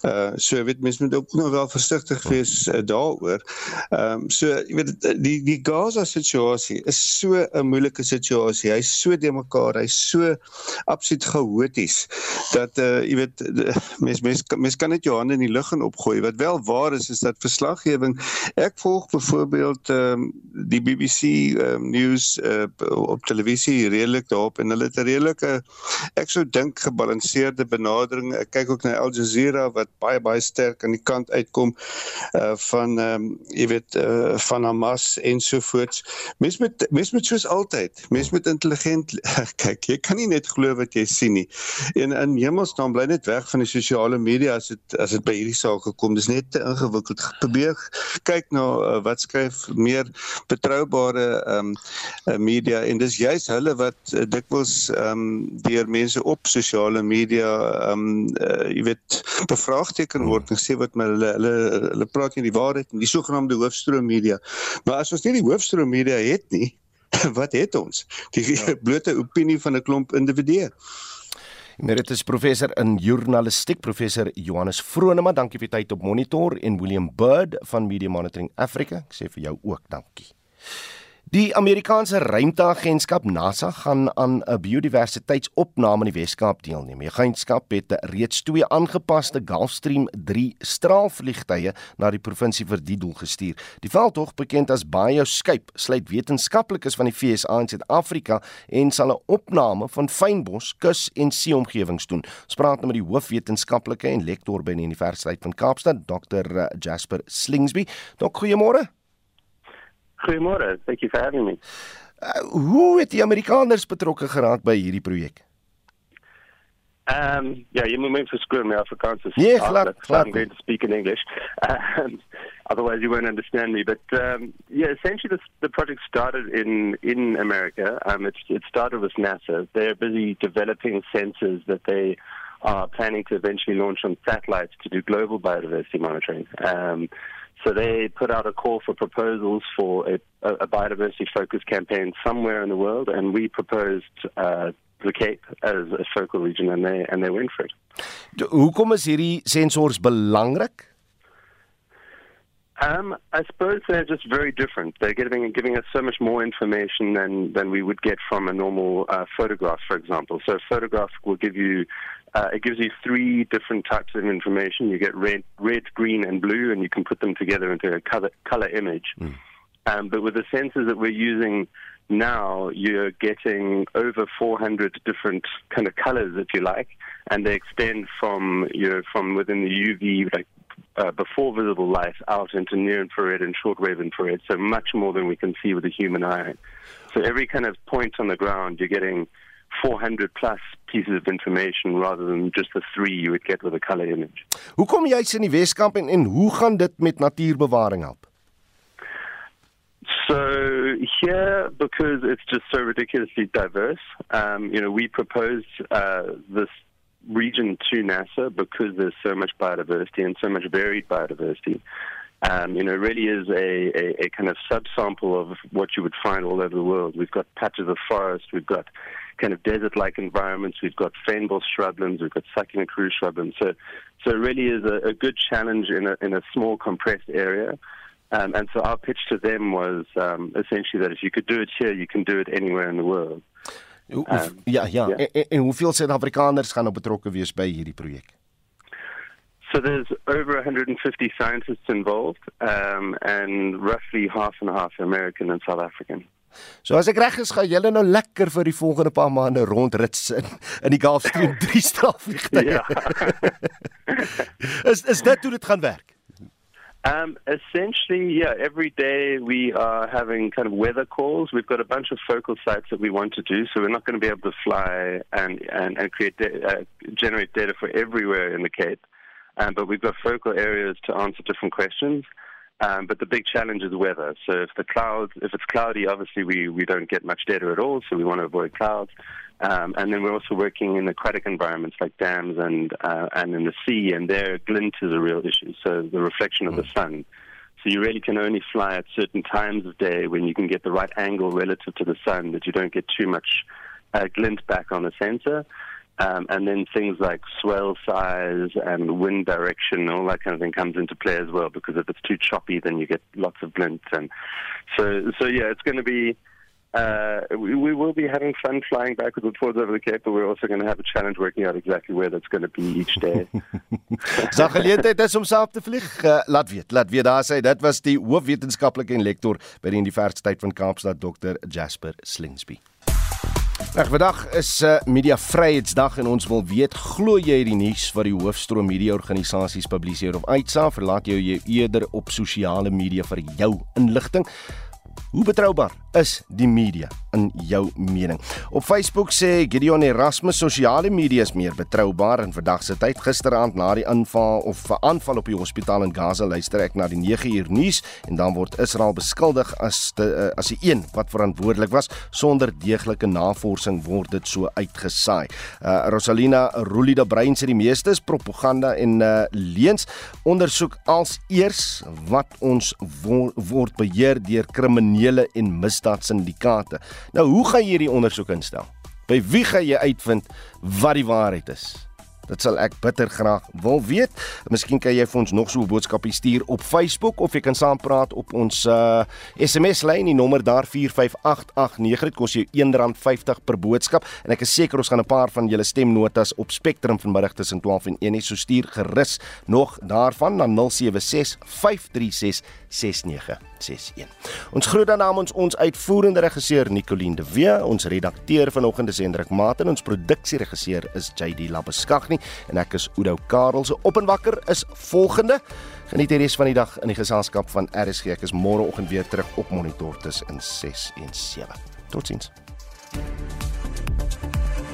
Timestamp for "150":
240.55-241.33